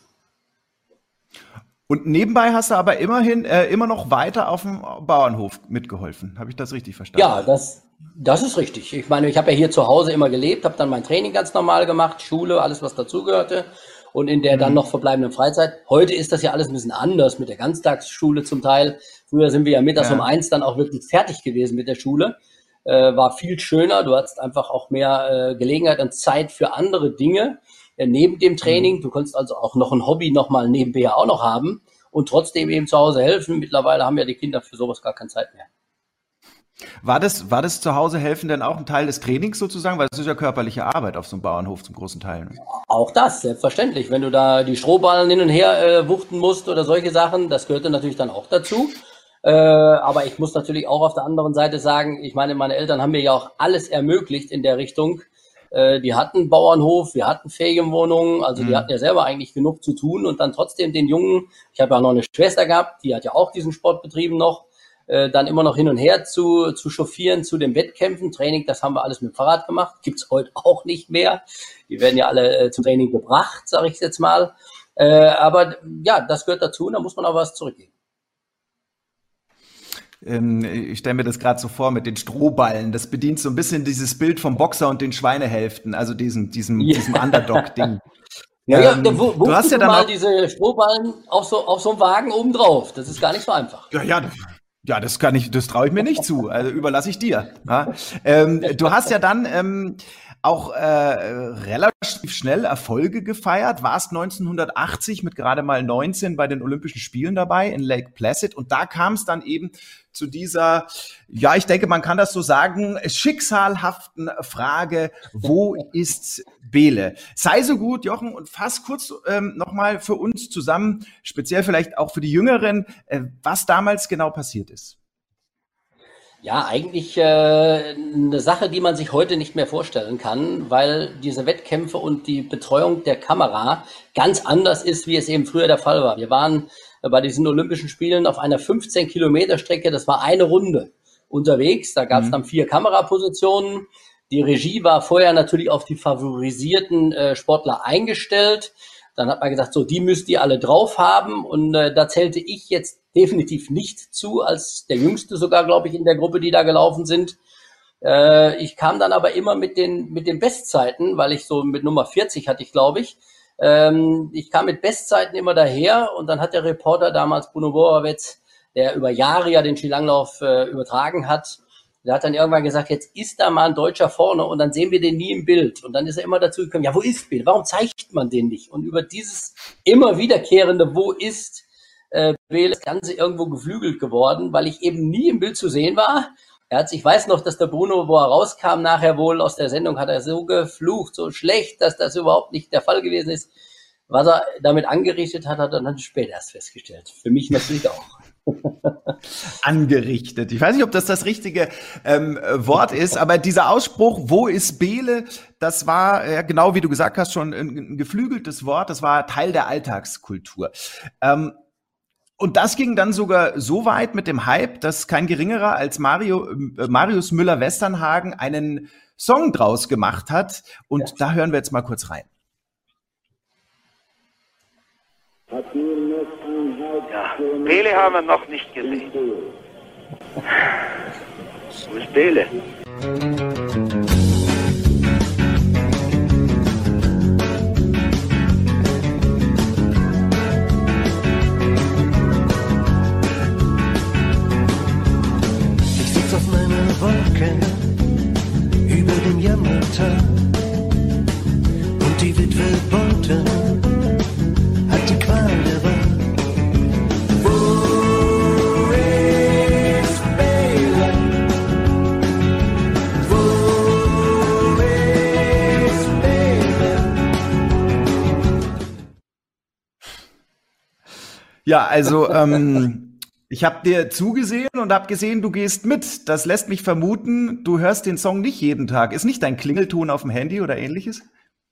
Und 1.90 2.06
nebenbei 2.06 2.52
hast 2.52 2.70
du 2.70 2.76
aber 2.76 2.98
immerhin 2.98 3.44
äh, 3.44 3.66
immer 3.66 3.88
noch 3.88 4.12
weiter 4.12 4.48
auf 4.48 4.62
dem 4.62 4.80
Bauernhof 4.80 5.58
mitgeholfen. 5.68 6.36
Habe 6.38 6.48
ich 6.48 6.54
das 6.54 6.72
richtig 6.72 6.94
verstanden? 6.94 7.18
Ja, 7.18 7.42
das, 7.42 7.82
das 8.14 8.44
ist 8.44 8.56
richtig. 8.58 8.92
Ich 8.94 9.08
meine, 9.08 9.28
ich 9.28 9.36
habe 9.36 9.50
ja 9.50 9.56
hier 9.56 9.72
zu 9.72 9.88
Hause 9.88 10.12
immer 10.12 10.30
gelebt, 10.30 10.64
habe 10.64 10.76
dann 10.78 10.88
mein 10.88 11.02
Training 11.02 11.32
ganz 11.32 11.52
normal 11.52 11.86
gemacht, 11.86 12.22
Schule, 12.22 12.62
alles 12.62 12.80
was 12.80 12.94
dazugehörte. 12.94 13.64
Und 14.12 14.28
in 14.28 14.40
der 14.40 14.56
dann 14.56 14.68
mhm. 14.68 14.76
noch 14.76 14.86
verbleibenden 14.86 15.32
Freizeit. 15.32 15.80
Heute 15.88 16.14
ist 16.14 16.30
das 16.30 16.42
ja 16.42 16.52
alles 16.52 16.68
ein 16.68 16.74
bisschen 16.74 16.92
anders 16.92 17.40
mit 17.40 17.48
der 17.48 17.56
Ganztagsschule 17.56 18.44
zum 18.44 18.62
Teil. 18.62 19.00
Früher 19.26 19.50
sind 19.50 19.64
wir 19.64 19.72
ja 19.72 19.82
mittags 19.82 20.10
ja. 20.10 20.14
um 20.14 20.20
eins 20.20 20.48
dann 20.48 20.62
auch 20.62 20.78
wirklich 20.78 21.04
fertig 21.10 21.42
gewesen 21.42 21.74
mit 21.74 21.88
der 21.88 21.96
Schule. 21.96 22.36
Äh, 22.84 23.16
war 23.16 23.32
viel 23.32 23.58
schöner. 23.58 24.04
Du 24.04 24.14
hattest 24.14 24.38
einfach 24.38 24.70
auch 24.70 24.90
mehr 24.90 25.28
äh, 25.28 25.54
Gelegenheit 25.56 25.98
und 25.98 26.14
Zeit 26.14 26.52
für 26.52 26.72
andere 26.72 27.16
Dinge 27.16 27.58
neben 27.96 28.38
dem 28.38 28.56
Training. 28.56 28.96
Mhm. 28.96 29.02
Du 29.02 29.10
kannst 29.10 29.36
also 29.36 29.56
auch 29.56 29.74
noch 29.74 29.92
ein 29.92 30.06
Hobby 30.06 30.30
nochmal 30.30 30.68
nebenbei 30.68 31.10
auch 31.10 31.26
noch 31.26 31.42
haben 31.42 31.82
und 32.10 32.28
trotzdem 32.28 32.70
eben 32.70 32.86
zu 32.86 32.96
Hause 32.96 33.22
helfen. 33.22 33.58
Mittlerweile 33.58 34.04
haben 34.04 34.18
ja 34.18 34.24
die 34.24 34.34
Kinder 34.34 34.62
für 34.62 34.76
sowas 34.76 35.02
gar 35.02 35.14
keine 35.14 35.28
Zeit 35.28 35.54
mehr. 35.54 35.66
War 37.02 37.20
das, 37.20 37.50
war 37.50 37.62
das 37.62 37.80
zu 37.80 37.94
Hause 37.94 38.18
helfen 38.18 38.48
denn 38.48 38.62
auch 38.62 38.76
ein 38.76 38.86
Teil 38.86 39.06
des 39.06 39.20
Trainings 39.20 39.58
sozusagen? 39.58 39.98
Weil 39.98 40.08
es 40.10 40.18
ist 40.18 40.26
ja 40.26 40.34
körperliche 40.34 40.84
Arbeit 40.84 41.16
auf 41.16 41.26
so 41.26 41.36
einem 41.36 41.42
Bauernhof 41.42 41.82
zum 41.82 41.94
großen 41.94 42.20
Teil. 42.20 42.46
Ne? 42.46 42.56
Auch 42.88 43.10
das, 43.10 43.42
selbstverständlich. 43.42 44.10
Wenn 44.10 44.22
du 44.22 44.30
da 44.30 44.62
die 44.62 44.76
Strohballen 44.76 45.28
hin 45.28 45.40
und 45.40 45.48
her 45.48 45.86
äh, 45.86 46.08
wuchten 46.08 46.38
musst 46.38 46.68
oder 46.68 46.84
solche 46.84 47.10
Sachen, 47.10 47.48
das 47.48 47.66
gehörte 47.66 47.90
natürlich 47.90 48.16
dann 48.16 48.30
auch 48.30 48.46
dazu. 48.46 48.88
Äh, 49.42 49.50
aber 49.50 50.26
ich 50.26 50.38
muss 50.38 50.54
natürlich 50.54 50.86
auch 50.86 51.02
auf 51.02 51.14
der 51.14 51.24
anderen 51.24 51.54
Seite 51.54 51.78
sagen, 51.78 52.22
ich 52.22 52.34
meine, 52.34 52.54
meine 52.54 52.76
Eltern 52.76 53.00
haben 53.00 53.12
mir 53.12 53.22
ja 53.22 53.32
auch 53.32 53.52
alles 53.58 53.88
ermöglicht 53.88 54.50
in 54.50 54.62
der 54.62 54.76
Richtung, 54.76 55.22
äh, 55.70 56.00
die 56.00 56.14
hatten 56.14 56.48
Bauernhof, 56.48 57.14
wir 57.14 57.26
hatten 57.26 57.48
Ferienwohnungen, 57.48 58.44
also 58.44 58.62
mhm. 58.62 58.68
die 58.68 58.76
hatten 58.76 58.90
ja 58.90 58.98
selber 58.98 59.24
eigentlich 59.24 59.54
genug 59.54 59.82
zu 59.82 59.94
tun 59.94 60.26
und 60.26 60.40
dann 60.40 60.52
trotzdem 60.52 60.92
den 60.92 61.08
Jungen, 61.08 61.48
ich 61.72 61.80
habe 61.80 61.94
ja 61.94 62.00
noch 62.00 62.10
eine 62.10 62.22
Schwester 62.22 62.66
gehabt, 62.66 63.04
die 63.04 63.14
hat 63.14 63.24
ja 63.24 63.34
auch 63.34 63.52
diesen 63.52 63.72
Sport 63.72 64.02
betrieben 64.02 64.36
noch, 64.36 64.66
äh, 65.06 65.30
dann 65.30 65.46
immer 65.46 65.62
noch 65.62 65.76
hin 65.76 65.88
und 65.88 65.96
her 65.96 66.24
zu, 66.24 66.72
zu 66.72 66.90
chauffieren, 66.90 67.44
zu 67.44 67.58
den 67.58 67.74
Wettkämpfen, 67.74 68.32
Training, 68.32 68.66
das 68.66 68.82
haben 68.82 68.94
wir 68.94 69.04
alles 69.04 69.20
mit 69.20 69.34
Fahrrad 69.34 69.66
gemacht, 69.66 69.96
gibt's 70.02 70.28
heute 70.30 70.50
auch 70.54 70.84
nicht 70.84 71.10
mehr. 71.10 71.42
Die 71.88 72.00
werden 72.00 72.16
ja 72.16 72.28
alle 72.28 72.58
äh, 72.58 72.70
zum 72.70 72.84
Training 72.84 73.10
gebracht, 73.10 73.68
sage 73.68 73.88
ich 73.88 74.00
jetzt 74.00 74.20
mal. 74.20 74.54
Äh, 74.94 75.06
aber 75.06 75.76
ja, 76.04 76.20
das 76.20 76.44
gehört 76.44 76.62
dazu 76.62 76.86
und 76.86 76.92
da 76.92 77.00
muss 77.00 77.16
man 77.16 77.24
auch 77.24 77.34
was 77.34 77.54
zurückgeben. 77.54 77.92
Ähm, 80.24 80.64
ich 80.64 80.98
stelle 80.98 81.14
mir 81.14 81.24
das 81.24 81.38
gerade 81.38 81.60
so 81.60 81.68
vor 81.68 81.90
mit 81.90 82.06
den 82.06 82.16
Strohballen. 82.16 82.92
Das 82.92 83.08
bedient 83.08 83.38
so 83.40 83.48
ein 83.48 83.54
bisschen 83.54 83.84
dieses 83.84 84.18
Bild 84.18 84.40
vom 84.40 84.56
Boxer 84.56 84.88
und 84.88 85.00
den 85.00 85.12
Schweinehälften, 85.12 85.94
also 85.94 86.14
diesem, 86.14 86.50
diesem, 86.50 86.80
ja. 86.80 86.94
diesem 86.94 87.14
Underdog-Ding. 87.14 88.00
Ja, 88.66 88.78
ja, 88.78 88.92
ähm, 88.92 89.18
wo, 89.18 89.34
wo 89.36 89.46
du 89.46 89.54
hast 89.54 89.72
ja 89.72 89.78
dann 89.78 89.88
mal 89.88 90.06
diese 90.06 90.48
Strohballen 90.48 91.12
auf 91.26 91.46
so, 91.46 91.66
auf 91.66 91.80
so 91.80 91.90
einem 91.90 92.00
Wagen 92.00 92.30
oben 92.30 92.52
drauf. 92.52 92.92
Das 92.92 93.08
ist 93.08 93.20
gar 93.20 93.32
nicht 93.32 93.42
so 93.42 93.50
einfach. 93.50 93.90
Ja, 93.90 94.02
ja, 94.04 94.22
ja, 94.84 95.00
das 95.00 95.18
kann 95.18 95.34
ich, 95.34 95.50
das 95.50 95.66
traue 95.66 95.88
ich 95.88 95.92
mir 95.92 96.04
nicht 96.04 96.24
zu. 96.24 96.48
Also 96.48 96.70
überlasse 96.70 97.10
ich 97.10 97.18
dir. 97.18 97.50
Ja? 97.68 97.92
Ähm, 98.24 98.64
du 98.76 98.90
hast 98.90 99.10
ja 99.10 99.18
dann 99.18 99.44
ähm, 99.50 99.96
auch 100.42 100.72
äh, 100.72 100.84
relativ 100.84 102.32
schnell 102.32 102.64
Erfolge 102.64 103.22
gefeiert, 103.22 103.82
warst 103.82 104.10
1980 104.10 105.22
mit 105.22 105.36
gerade 105.36 105.62
mal 105.62 105.82
19 105.82 106.36
bei 106.36 106.46
den 106.46 106.62
Olympischen 106.62 107.00
Spielen 107.00 107.34
dabei 107.34 107.68
in 107.70 107.80
Lake 107.80 108.12
Placid 108.14 108.54
und 108.54 108.72
da 108.72 108.86
kam 108.86 109.14
es 109.14 109.24
dann 109.24 109.42
eben 109.42 109.70
zu 110.12 110.26
dieser, 110.26 110.86
ja, 111.28 111.56
ich 111.56 111.66
denke, 111.66 111.86
man 111.86 112.02
kann 112.02 112.16
das 112.16 112.32
so 112.32 112.42
sagen, 112.42 112.98
schicksalhaften 113.06 114.30
Frage, 114.40 115.12
wo 115.32 115.74
ist 115.92 116.44
Bele? 116.62 117.14
Sei 117.34 117.62
so 117.62 117.78
gut, 117.78 118.04
Jochen, 118.04 118.34
und 118.34 118.48
fass 118.48 118.82
kurz 118.84 119.12
ähm, 119.26 119.54
nochmal 119.56 120.00
für 120.00 120.14
uns 120.14 120.50
zusammen, 120.50 121.06
speziell 121.22 121.62
vielleicht 121.62 121.98
auch 121.98 122.12
für 122.12 122.20
die 122.20 122.32
Jüngeren, 122.32 122.86
äh, 123.06 123.22
was 123.42 123.66
damals 123.66 124.08
genau 124.08 124.30
passiert 124.30 124.70
ist. 124.70 124.99
Ja, 126.42 126.66
eigentlich 126.66 127.18
äh, 127.18 127.20
eine 127.22 128.40
Sache, 128.40 128.70
die 128.70 128.80
man 128.80 128.96
sich 128.96 129.12
heute 129.12 129.36
nicht 129.36 129.56
mehr 129.56 129.66
vorstellen 129.66 130.16
kann, 130.16 130.70
weil 130.70 131.14
diese 131.22 131.44
Wettkämpfe 131.44 131.98
und 131.98 132.26
die 132.26 132.40
Betreuung 132.40 133.04
der 133.04 133.16
Kamera 133.16 133.84
ganz 134.14 134.46
anders 134.46 134.82
ist, 134.82 135.06
wie 135.06 135.16
es 135.16 135.28
eben 135.28 135.44
früher 135.44 135.66
der 135.66 135.76
Fall 135.76 136.02
war. 136.02 136.16
Wir 136.16 136.30
waren 136.30 136.70
bei 137.02 137.20
diesen 137.20 137.46
Olympischen 137.46 137.90
Spielen 137.90 138.26
auf 138.26 138.38
einer 138.38 138.58
15 138.58 139.08
Kilometer 139.08 139.58
Strecke, 139.58 139.90
das 139.90 140.06
war 140.08 140.22
eine 140.22 140.44
Runde 140.44 140.92
unterwegs. 141.28 141.94
Da 141.94 142.04
gab 142.04 142.22
es 142.22 142.28
mhm. 142.28 142.32
dann 142.32 142.44
vier 142.44 142.66
Kamerapositionen. 142.66 143.86
Die 144.30 144.42
Regie 144.42 144.84
war 144.84 145.02
vorher 145.02 145.32
natürlich 145.32 145.70
auf 145.70 145.84
die 145.84 145.96
favorisierten 145.96 147.12
äh, 147.12 147.36
Sportler 147.36 147.84
eingestellt. 147.84 148.72
Dann 149.16 149.28
hat 149.28 149.40
man 149.40 149.50
gesagt, 149.50 149.72
so, 149.72 149.84
die 149.84 150.00
müsst 150.00 150.28
ihr 150.28 150.42
alle 150.42 150.58
drauf 150.58 150.98
haben. 150.98 151.44
Und 151.44 151.74
äh, 151.74 151.92
da 151.92 152.08
zählte 152.08 152.40
ich 152.40 152.68
jetzt 152.68 152.99
definitiv 153.14 153.70
nicht 153.70 154.14
zu, 154.14 154.40
als 154.40 154.86
der 154.86 154.96
Jüngste 154.96 155.36
sogar, 155.36 155.64
glaube 155.64 155.88
ich, 155.88 155.94
in 155.94 156.04
der 156.04 156.16
Gruppe, 156.16 156.40
die 156.40 156.50
da 156.50 156.62
gelaufen 156.62 157.06
sind. 157.06 157.38
Äh, 158.04 158.62
ich 158.62 158.76
kam 158.76 158.98
dann 158.98 159.12
aber 159.12 159.32
immer 159.32 159.54
mit 159.54 159.76
den, 159.76 160.10
mit 160.10 160.26
den 160.26 160.38
Bestzeiten, 160.38 161.16
weil 161.16 161.32
ich 161.32 161.46
so 161.46 161.64
mit 161.64 161.84
Nummer 161.84 162.06
40 162.06 162.48
hatte 162.48 162.62
ich, 162.62 162.72
glaube 162.72 163.00
ich. 163.00 163.16
Ähm, 163.58 164.30
ich 164.32 164.50
kam 164.50 164.66
mit 164.66 164.80
Bestzeiten 164.80 165.36
immer 165.36 165.54
daher 165.54 166.10
und 166.16 166.26
dann 166.26 166.40
hat 166.40 166.54
der 166.54 166.64
Reporter 166.64 167.10
damals, 167.10 167.52
Bruno 167.52 167.72
Borawetz, 167.72 168.40
der 168.74 168.94
über 168.94 169.10
Jahre 169.10 169.50
ja 169.50 169.62
den 169.62 169.76
Skilanglauf 169.76 170.40
äh, 170.40 170.64
übertragen 170.70 171.28
hat, 171.28 171.58
der 172.04 172.14
hat 172.14 172.24
dann 172.24 172.32
irgendwann 172.32 172.64
gesagt, 172.64 172.88
jetzt 172.88 173.14
ist 173.14 173.40
da 173.40 173.50
mal 173.50 173.68
ein 173.68 173.74
Deutscher 173.74 174.08
vorne 174.08 174.44
und 174.46 174.58
dann 174.58 174.72
sehen 174.72 174.90
wir 174.90 175.00
den 175.00 175.18
nie 175.18 175.32
im 175.32 175.44
Bild. 175.44 175.84
Und 175.84 175.92
dann 175.92 176.06
ist 176.06 176.16
er 176.16 176.24
immer 176.24 176.38
dazu 176.38 176.62
gekommen, 176.62 176.84
ja, 176.84 176.94
wo 176.94 177.00
ist 177.00 177.28
Bild? 177.28 177.44
Warum 177.44 177.64
zeigt 177.64 178.14
man 178.14 178.30
den 178.30 178.48
nicht? 178.48 178.70
Und 178.70 178.84
über 178.84 179.02
dieses 179.02 179.54
immer 179.84 180.16
wiederkehrende 180.16 180.94
Wo 180.94 181.12
ist, 181.12 181.64
äh, 182.10 182.34
das 182.48 182.80
Ganze 182.80 183.14
irgendwo 183.14 183.46
geflügelt 183.46 184.00
geworden, 184.00 184.52
weil 184.52 184.66
ich 184.66 184.82
eben 184.82 185.10
nie 185.10 185.28
im 185.28 185.40
Bild 185.40 185.56
zu 185.56 185.68
sehen 185.68 185.96
war. 185.96 186.30
Ich 186.92 187.04
weiß 187.04 187.26
noch, 187.26 187.40
dass 187.40 187.58
der 187.58 187.66
Bruno, 187.66 188.06
wo 188.06 188.16
er 188.16 188.26
rauskam, 188.26 188.82
nachher 188.82 189.16
wohl 189.16 189.40
aus 189.40 189.56
der 189.56 189.68
Sendung, 189.68 189.98
hat 189.98 190.08
er 190.08 190.20
so 190.20 190.44
geflucht, 190.44 191.16
so 191.16 191.32
schlecht, 191.32 191.80
dass 191.80 191.96
das 191.96 192.14
überhaupt 192.14 192.52
nicht 192.52 192.72
der 192.72 192.80
Fall 192.80 193.02
gewesen 193.02 193.30
ist. 193.30 193.50
Was 194.06 194.26
er 194.26 194.42
damit 194.62 194.86
angerichtet 194.86 195.46
hat, 195.46 195.58
hat 195.58 195.72
er 195.72 195.82
dann 195.82 195.98
später 195.98 196.32
erst 196.32 196.52
festgestellt. 196.52 197.08
Für 197.22 197.30
mich 197.30 197.50
natürlich 197.50 197.88
auch. 197.88 198.18
Angerichtet. 199.62 200.50
Ich 200.50 200.60
weiß 200.60 200.74
nicht, 200.74 200.84
ob 200.84 200.90
das 200.90 201.04
das 201.04 201.24
richtige 201.24 201.68
ähm, 202.04 202.38
Wort 202.54 202.90
ist, 202.92 203.16
aber 203.16 203.38
dieser 203.38 203.70
Ausspruch, 203.70 204.20
wo 204.24 204.48
ist 204.48 204.78
Bele, 204.78 205.24
das 205.60 205.86
war, 205.86 206.28
ja, 206.28 206.42
genau 206.42 206.74
wie 206.74 206.80
du 206.80 206.88
gesagt 206.88 207.18
hast, 207.18 207.32
schon 207.32 207.52
ein, 207.52 207.68
ein 207.76 207.98
geflügeltes 207.98 208.64
Wort, 208.64 208.90
das 208.90 209.02
war 209.02 209.26
Teil 209.26 209.52
der 209.52 209.68
Alltagskultur. 209.68 210.72
Ähm, 211.20 211.52
und 212.40 212.56
das 212.56 212.76
ging 212.76 212.96
dann 212.96 213.12
sogar 213.12 213.60
so 213.60 213.84
weit 213.84 214.14
mit 214.14 214.26
dem 214.26 214.46
Hype, 214.46 214.80
dass 214.80 215.06
kein 215.06 215.26
geringerer 215.26 215.76
als 215.76 215.98
Mario, 215.98 216.50
äh, 216.50 216.88
Marius 216.88 217.32
Müller-Westernhagen 217.32 218.32
einen 218.32 218.88
Song 219.18 219.52
draus 219.52 219.90
gemacht 219.90 220.30
hat. 220.30 220.62
Und 220.88 221.10
ja. 221.10 221.14
da 221.18 221.32
hören 221.32 221.52
wir 221.52 221.58
jetzt 221.58 221.70
mal 221.70 221.82
kurz 221.82 222.08
rein. 222.10 222.24
Ja, 225.50 225.60
Pele 227.66 227.92
haben 227.94 228.14
wir 228.14 228.22
noch 228.22 228.48
nicht 228.48 228.72
gesehen. 228.74 229.12
Wo 231.90 231.96
ist 231.96 232.12
Pele? 232.14 232.46
Jammertal. 250.00 250.16
Und 252.00 252.20
die 252.20 252.36
Witwe 252.36 252.62
Bolton 252.90 253.44
hat 254.90 255.10
die 255.10 255.18
Qual 255.18 255.48
der 255.64 255.82
Wahl. 255.82 255.90
Ja, 271.64 271.86
also 271.86 272.28
ähm, 272.30 273.09
ich 273.52 273.64
habe 273.64 273.80
dir 273.84 274.10
zugesehen 274.10 274.68
und 274.80 274.92
habe 274.92 275.08
gesehen, 275.08 275.42
du 275.42 275.50
gehst 275.50 275.84
mit. 275.84 276.28
Das 276.28 276.46
lässt 276.46 276.68
mich 276.68 276.82
vermuten, 276.82 277.64
du 277.64 277.80
hörst 277.80 278.06
den 278.06 278.16
Song 278.16 278.40
nicht 278.40 278.60
jeden 278.60 278.86
Tag. 278.86 279.12
Ist 279.12 279.24
nicht 279.24 279.42
dein 279.42 279.56
Klingelton 279.56 280.08
auf 280.08 280.22
dem 280.22 280.30
Handy 280.30 280.60
oder 280.60 280.78
ähnliches? 280.78 281.22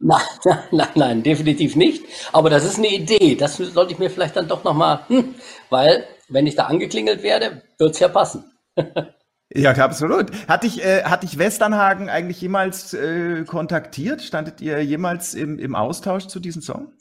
Nein, 0.01 0.21
nein, 0.73 0.89
nein, 0.97 1.23
definitiv 1.23 1.77
nicht. 1.77 2.05
Aber 2.33 2.51
das 2.51 2.65
ist 2.65 2.79
eine 2.79 2.89
Idee. 2.89 3.37
Das 3.37 3.59
sollte 3.59 3.93
ich 3.93 4.01
mir 4.01 4.11
vielleicht 4.11 4.35
dann 4.35 4.49
doch 4.49 4.65
nochmal, 4.65 5.05
hm, 5.07 5.37
weil 5.71 6.05
wenn 6.29 6.49
ich 6.49 6.57
da 6.57 6.65
angeklingelt 6.65 7.23
werde, 7.23 7.63
wird's 7.79 8.01
ja 8.01 8.09
passen. 8.09 8.45
ja, 9.55 9.71
absolut. 9.71 10.33
Hat 10.49 10.65
dich, 10.65 10.85
äh, 10.85 11.05
hat 11.05 11.23
dich 11.23 11.39
Westernhagen 11.39 12.11
eigentlich 12.11 12.41
jemals 12.41 12.93
äh, 12.93 13.45
kontaktiert? 13.45 14.23
Standet 14.23 14.61
ihr 14.61 14.85
jemals 14.85 15.33
im, 15.35 15.61
im 15.61 15.77
Austausch 15.77 16.27
zu 16.27 16.41
diesem 16.41 16.61
Song? 16.61 16.93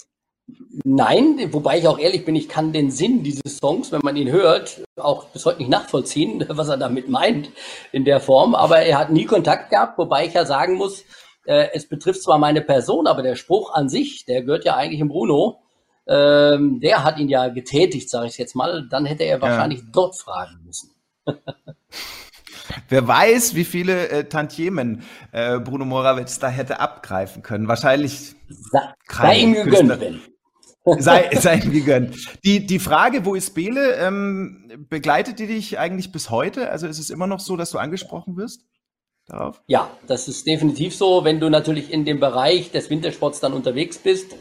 Nein, 0.84 1.50
wobei 1.52 1.80
ich 1.80 1.88
auch 1.88 2.00
ehrlich 2.00 2.24
bin, 2.24 2.36
ich 2.36 2.48
kann 2.48 2.72
den 2.72 2.92
Sinn 2.92 3.24
dieses 3.24 3.58
Songs, 3.58 3.92
wenn 3.92 4.00
man 4.04 4.16
ihn 4.16 4.32
hört, 4.32 4.84
auch 4.96 5.26
bis 5.26 5.46
heute 5.46 5.60
nicht 5.60 5.70
nachvollziehen, 5.70 6.46
was 6.50 6.70
er 6.70 6.78
damit 6.78 7.10
meint 7.10 7.50
in 7.92 8.06
der 8.06 8.20
Form. 8.20 8.56
Aber 8.56 8.80
er 8.80 8.98
hat 8.98 9.12
nie 9.12 9.26
Kontakt 9.26 9.70
gehabt, 9.70 9.98
wobei 9.98 10.26
ich 10.26 10.34
ja 10.34 10.46
sagen 10.46 10.76
muss, 10.76 11.04
äh, 11.46 11.70
es 11.74 11.90
betrifft 11.90 12.24
zwar 12.24 12.38
meine 12.38 12.62
Person, 12.62 13.08
aber 13.08 13.24
der 13.24 13.36
Spruch 13.36 13.74
an 13.74 13.90
sich, 13.90 14.26
der 14.26 14.44
gehört 14.44 14.66
ja 14.66 14.76
eigentlich 14.76 15.02
im 15.02 15.10
Bruno. 15.10 15.60
Ähm, 16.08 16.80
der 16.80 17.04
hat 17.04 17.20
ihn 17.20 17.28
ja 17.28 17.50
getätigt, 17.50 18.10
sage 18.10 18.28
ich 18.28 18.38
jetzt 18.38 18.56
mal. 18.56 18.88
Dann 18.90 19.06
hätte 19.06 19.24
er 19.24 19.42
wahrscheinlich 19.42 19.80
ja. 19.80 19.86
dort 19.92 20.18
fragen 20.18 20.60
müssen. 20.66 20.92
Wer 22.90 23.08
weiß, 23.08 23.56
wie 23.56 23.66
viele 23.66 24.08
äh, 24.10 24.24
Tantiemen 24.26 25.04
äh, 25.32 25.60
Bruno 25.60 25.84
Morawitz 25.84 26.40
da 26.40 26.48
hätte 26.48 26.80
abgreifen 26.80 27.42
können. 27.42 27.68
Wahrscheinlich 27.68 28.36
sei, 29.10 29.40
ihm 29.40 29.54
gegönnt. 29.54 30.22
Sei, 31.00 31.30
sei 31.36 31.56
ihm 31.58 31.72
gegönnt. 31.72 32.16
Die, 32.44 32.66
die 32.66 32.80
Frage, 32.80 33.26
wo 33.26 33.36
ist 33.36 33.54
Bele, 33.54 33.96
ähm, 33.96 34.86
begleitet 34.90 35.40
die 35.40 35.48
dich 35.48 35.80
eigentlich 35.80 36.12
bis 36.12 36.30
heute? 36.30 36.70
Also 36.70 36.88
ist 36.88 37.00
es 37.00 37.10
immer 37.10 37.28
noch 37.28 37.40
so, 37.40 37.58
dass 37.58 37.72
du 37.72 37.78
angesprochen 37.78 38.38
wirst? 38.38 38.62
Darauf? 39.28 39.62
Ja, 39.68 39.92
das 40.08 40.28
ist 40.28 40.48
definitiv 40.48 40.96
so. 40.96 41.26
Wenn 41.26 41.40
du 41.40 41.50
natürlich 41.50 41.92
in 41.92 42.06
dem 42.06 42.20
Bereich 42.20 42.72
des 42.72 42.90
Wintersports 42.90 43.42
dann 43.42 43.54
unterwegs 43.54 43.98
bist, 43.98 44.36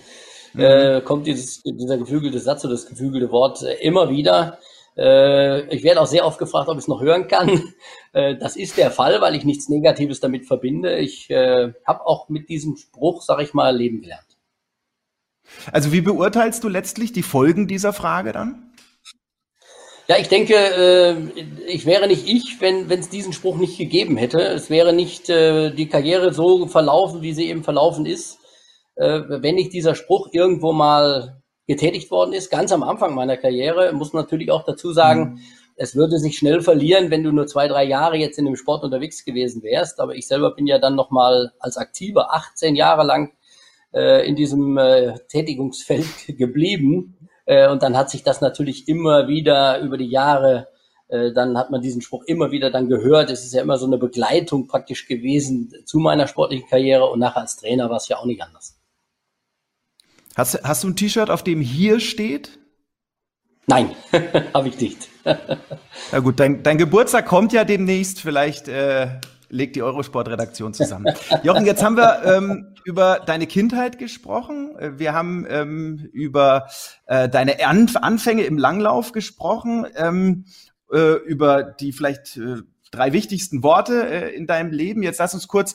mhm. 0.54 0.60
äh, 0.60 1.00
kommt 1.00 1.26
dieses, 1.26 1.62
dieser 1.62 1.98
geflügelte 1.98 2.38
Satz 2.38 2.64
oder 2.64 2.74
das 2.74 2.86
geflügelte 2.86 3.32
Wort 3.32 3.62
äh, 3.62 3.74
immer 3.84 4.08
wieder. 4.10 4.58
Äh, 4.96 5.74
ich 5.74 5.82
werde 5.82 6.00
auch 6.00 6.06
sehr 6.06 6.24
oft 6.24 6.38
gefragt, 6.38 6.68
ob 6.68 6.76
ich 6.76 6.84
es 6.84 6.88
noch 6.88 7.02
hören 7.02 7.28
kann. 7.28 7.74
Äh, 8.12 8.38
das 8.38 8.56
ist 8.56 8.78
der 8.78 8.90
Fall, 8.90 9.20
weil 9.20 9.34
ich 9.34 9.44
nichts 9.44 9.68
Negatives 9.68 10.20
damit 10.20 10.46
verbinde. 10.46 10.96
Ich 10.96 11.28
äh, 11.28 11.74
habe 11.86 12.06
auch 12.06 12.30
mit 12.30 12.48
diesem 12.48 12.78
Spruch, 12.78 13.20
sag 13.20 13.42
ich 13.42 13.52
mal, 13.52 13.76
leben 13.76 14.00
gelernt. 14.00 14.35
Also 15.72 15.92
wie 15.92 16.00
beurteilst 16.00 16.62
du 16.64 16.68
letztlich 16.68 17.12
die 17.12 17.22
Folgen 17.22 17.68
dieser 17.68 17.92
Frage 17.92 18.32
dann? 18.32 18.66
Ja, 20.08 20.16
ich 20.18 20.28
denke, 20.28 20.54
äh, 20.54 21.16
ich 21.66 21.84
wäre 21.84 22.06
nicht 22.06 22.28
ich, 22.28 22.60
wenn 22.60 22.88
es 22.88 23.08
diesen 23.08 23.32
Spruch 23.32 23.56
nicht 23.56 23.76
gegeben 23.76 24.16
hätte. 24.16 24.40
Es 24.40 24.70
wäre 24.70 24.92
nicht 24.92 25.28
äh, 25.28 25.70
die 25.70 25.88
Karriere 25.88 26.32
so 26.32 26.68
verlaufen, 26.68 27.22
wie 27.22 27.32
sie 27.32 27.48
eben 27.48 27.64
verlaufen 27.64 28.06
ist, 28.06 28.38
äh, 28.94 29.22
wenn 29.26 29.56
nicht 29.56 29.72
dieser 29.72 29.96
Spruch 29.96 30.28
irgendwo 30.30 30.72
mal 30.72 31.42
getätigt 31.66 32.12
worden 32.12 32.32
ist. 32.32 32.50
Ganz 32.50 32.70
am 32.70 32.84
Anfang 32.84 33.16
meiner 33.16 33.36
Karriere 33.36 33.92
muss 33.92 34.12
man 34.12 34.22
natürlich 34.22 34.52
auch 34.52 34.64
dazu 34.64 34.92
sagen, 34.92 35.20
mhm. 35.20 35.38
es 35.74 35.96
würde 35.96 36.18
sich 36.18 36.38
schnell 36.38 36.60
verlieren, 36.60 37.10
wenn 37.10 37.24
du 37.24 37.32
nur 37.32 37.48
zwei, 37.48 37.66
drei 37.66 37.82
Jahre 37.82 38.16
jetzt 38.16 38.38
in 38.38 38.44
dem 38.44 38.54
Sport 38.54 38.84
unterwegs 38.84 39.24
gewesen 39.24 39.64
wärst. 39.64 39.98
Aber 39.98 40.14
ich 40.14 40.28
selber 40.28 40.54
bin 40.54 40.68
ja 40.68 40.78
dann 40.78 40.94
nochmal 40.94 41.52
als 41.58 41.76
Aktiver 41.76 42.32
18 42.32 42.76
Jahre 42.76 43.04
lang 43.04 43.32
äh, 43.96 44.28
in 44.28 44.36
diesem 44.36 44.76
äh, 44.76 45.14
Tätigungsfeld 45.28 46.06
geblieben. 46.28 47.16
Äh, 47.46 47.68
und 47.68 47.82
dann 47.82 47.96
hat 47.96 48.10
sich 48.10 48.22
das 48.22 48.40
natürlich 48.40 48.86
immer 48.86 49.26
wieder 49.26 49.80
über 49.80 49.96
die 49.96 50.10
Jahre 50.10 50.68
äh, 51.08 51.32
dann 51.32 51.56
hat 51.56 51.70
man 51.70 51.80
diesen 51.80 52.02
Spruch 52.02 52.24
immer 52.26 52.50
wieder 52.50 52.70
dann 52.70 52.88
gehört. 52.88 53.30
Es 53.30 53.44
ist 53.44 53.54
ja 53.54 53.62
immer 53.62 53.78
so 53.78 53.86
eine 53.86 53.98
Begleitung 53.98 54.66
praktisch 54.66 55.06
gewesen 55.06 55.72
zu 55.84 55.98
meiner 55.98 56.26
sportlichen 56.26 56.68
Karriere 56.68 57.06
und 57.06 57.20
nachher 57.20 57.42
als 57.42 57.56
Trainer 57.56 57.88
war 57.90 57.98
es 57.98 58.08
ja 58.08 58.16
auch 58.16 58.24
nicht 58.24 58.42
anders. 58.42 58.76
Hast, 60.34 60.62
hast 60.64 60.84
du 60.84 60.88
ein 60.88 60.96
T-Shirt, 60.96 61.30
auf 61.30 61.42
dem 61.42 61.60
hier 61.60 62.00
steht? 62.00 62.58
Nein, 63.68 63.90
habe 64.54 64.68
ich 64.68 64.80
nicht. 64.80 65.08
Na 65.24 66.18
gut, 66.18 66.40
dein, 66.40 66.62
dein 66.62 66.78
Geburtstag 66.78 67.26
kommt 67.26 67.52
ja 67.52 67.64
demnächst. 67.64 68.20
Vielleicht 68.20 68.68
äh, 68.68 69.08
legt 69.48 69.76
die 69.76 69.82
Eurosport-Redaktion 69.82 70.74
zusammen. 70.74 71.14
Jochen, 71.42 71.66
jetzt 71.66 71.82
haben 71.82 71.96
wir 71.96 72.22
ähm, 72.24 72.75
über 72.86 73.20
deine 73.26 73.48
Kindheit 73.48 73.98
gesprochen. 73.98 74.76
Wir 74.96 75.12
haben 75.12 75.44
ähm, 75.50 76.08
über 76.12 76.68
äh, 77.06 77.28
deine 77.28 77.66
Anf 77.66 77.96
Anfänge 77.96 78.44
im 78.44 78.58
Langlauf 78.58 79.10
gesprochen. 79.10 79.86
Ähm, 79.96 80.44
äh, 80.92 81.14
über 81.14 81.64
die 81.64 81.92
vielleicht 81.92 82.36
äh, 82.36 82.62
drei 82.92 83.12
wichtigsten 83.12 83.64
Worte 83.64 84.08
äh, 84.08 84.36
in 84.36 84.46
deinem 84.46 84.70
Leben. 84.70 85.02
Jetzt 85.02 85.18
lass 85.18 85.34
uns 85.34 85.48
kurz, 85.48 85.74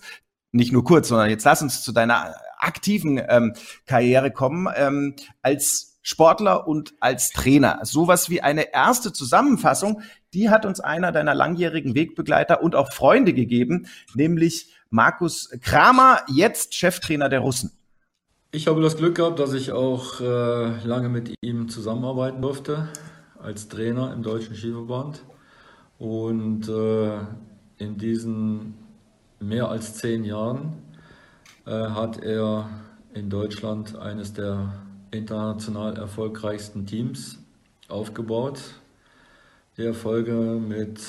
nicht 0.54 0.72
nur 0.72 0.86
kurz, 0.86 1.10
sondern 1.10 1.30
jetzt 1.30 1.44
lass 1.44 1.62
uns 1.62 1.84
zu 1.84 1.92
deiner 1.92 2.36
aktiven 2.58 3.22
ähm, 3.28 3.56
Karriere 3.86 4.32
kommen. 4.32 4.70
Ähm, 4.74 5.16
als 5.42 6.00
Sportler 6.02 6.66
und 6.66 6.94
als 7.02 7.32
Trainer. 7.32 7.80
Sowas 7.84 8.30
wie 8.30 8.42
eine 8.42 8.74
erste 8.74 9.12
Zusammenfassung, 9.12 10.02
die 10.34 10.50
hat 10.50 10.66
uns 10.66 10.80
einer 10.80 11.12
deiner 11.12 11.36
langjährigen 11.36 11.94
Wegbegleiter 11.94 12.64
und 12.64 12.74
auch 12.74 12.92
Freunde 12.94 13.34
gegeben, 13.34 13.88
nämlich 14.16 14.74
Markus 14.94 15.50
Kramer, 15.62 16.20
jetzt 16.28 16.76
Cheftrainer 16.76 17.30
der 17.30 17.40
Russen. 17.40 17.72
Ich 18.52 18.68
habe 18.68 18.82
das 18.82 18.98
Glück 18.98 19.16
gehabt, 19.16 19.40
dass 19.40 19.54
ich 19.54 19.72
auch 19.72 20.20
äh, 20.20 20.86
lange 20.86 21.08
mit 21.08 21.34
ihm 21.40 21.70
zusammenarbeiten 21.70 22.42
durfte 22.42 22.90
als 23.42 23.70
Trainer 23.70 24.12
im 24.12 24.22
Deutschen 24.22 24.54
Skiverband. 24.54 25.24
Und 25.98 26.68
äh, 26.68 27.20
in 27.78 27.98
diesen 27.98 28.74
mehr 29.40 29.70
als 29.70 29.96
zehn 29.96 30.26
Jahren 30.26 30.74
äh, 31.66 31.72
hat 31.72 32.22
er 32.22 32.70
in 33.14 33.30
Deutschland 33.30 33.98
eines 33.98 34.34
der 34.34 34.74
international 35.12 35.96
erfolgreichsten 35.96 36.86
Teams 36.86 37.40
aufgebaut. 37.88 38.60
Die 39.78 39.86
Erfolge 39.86 40.34
mit 40.34 41.00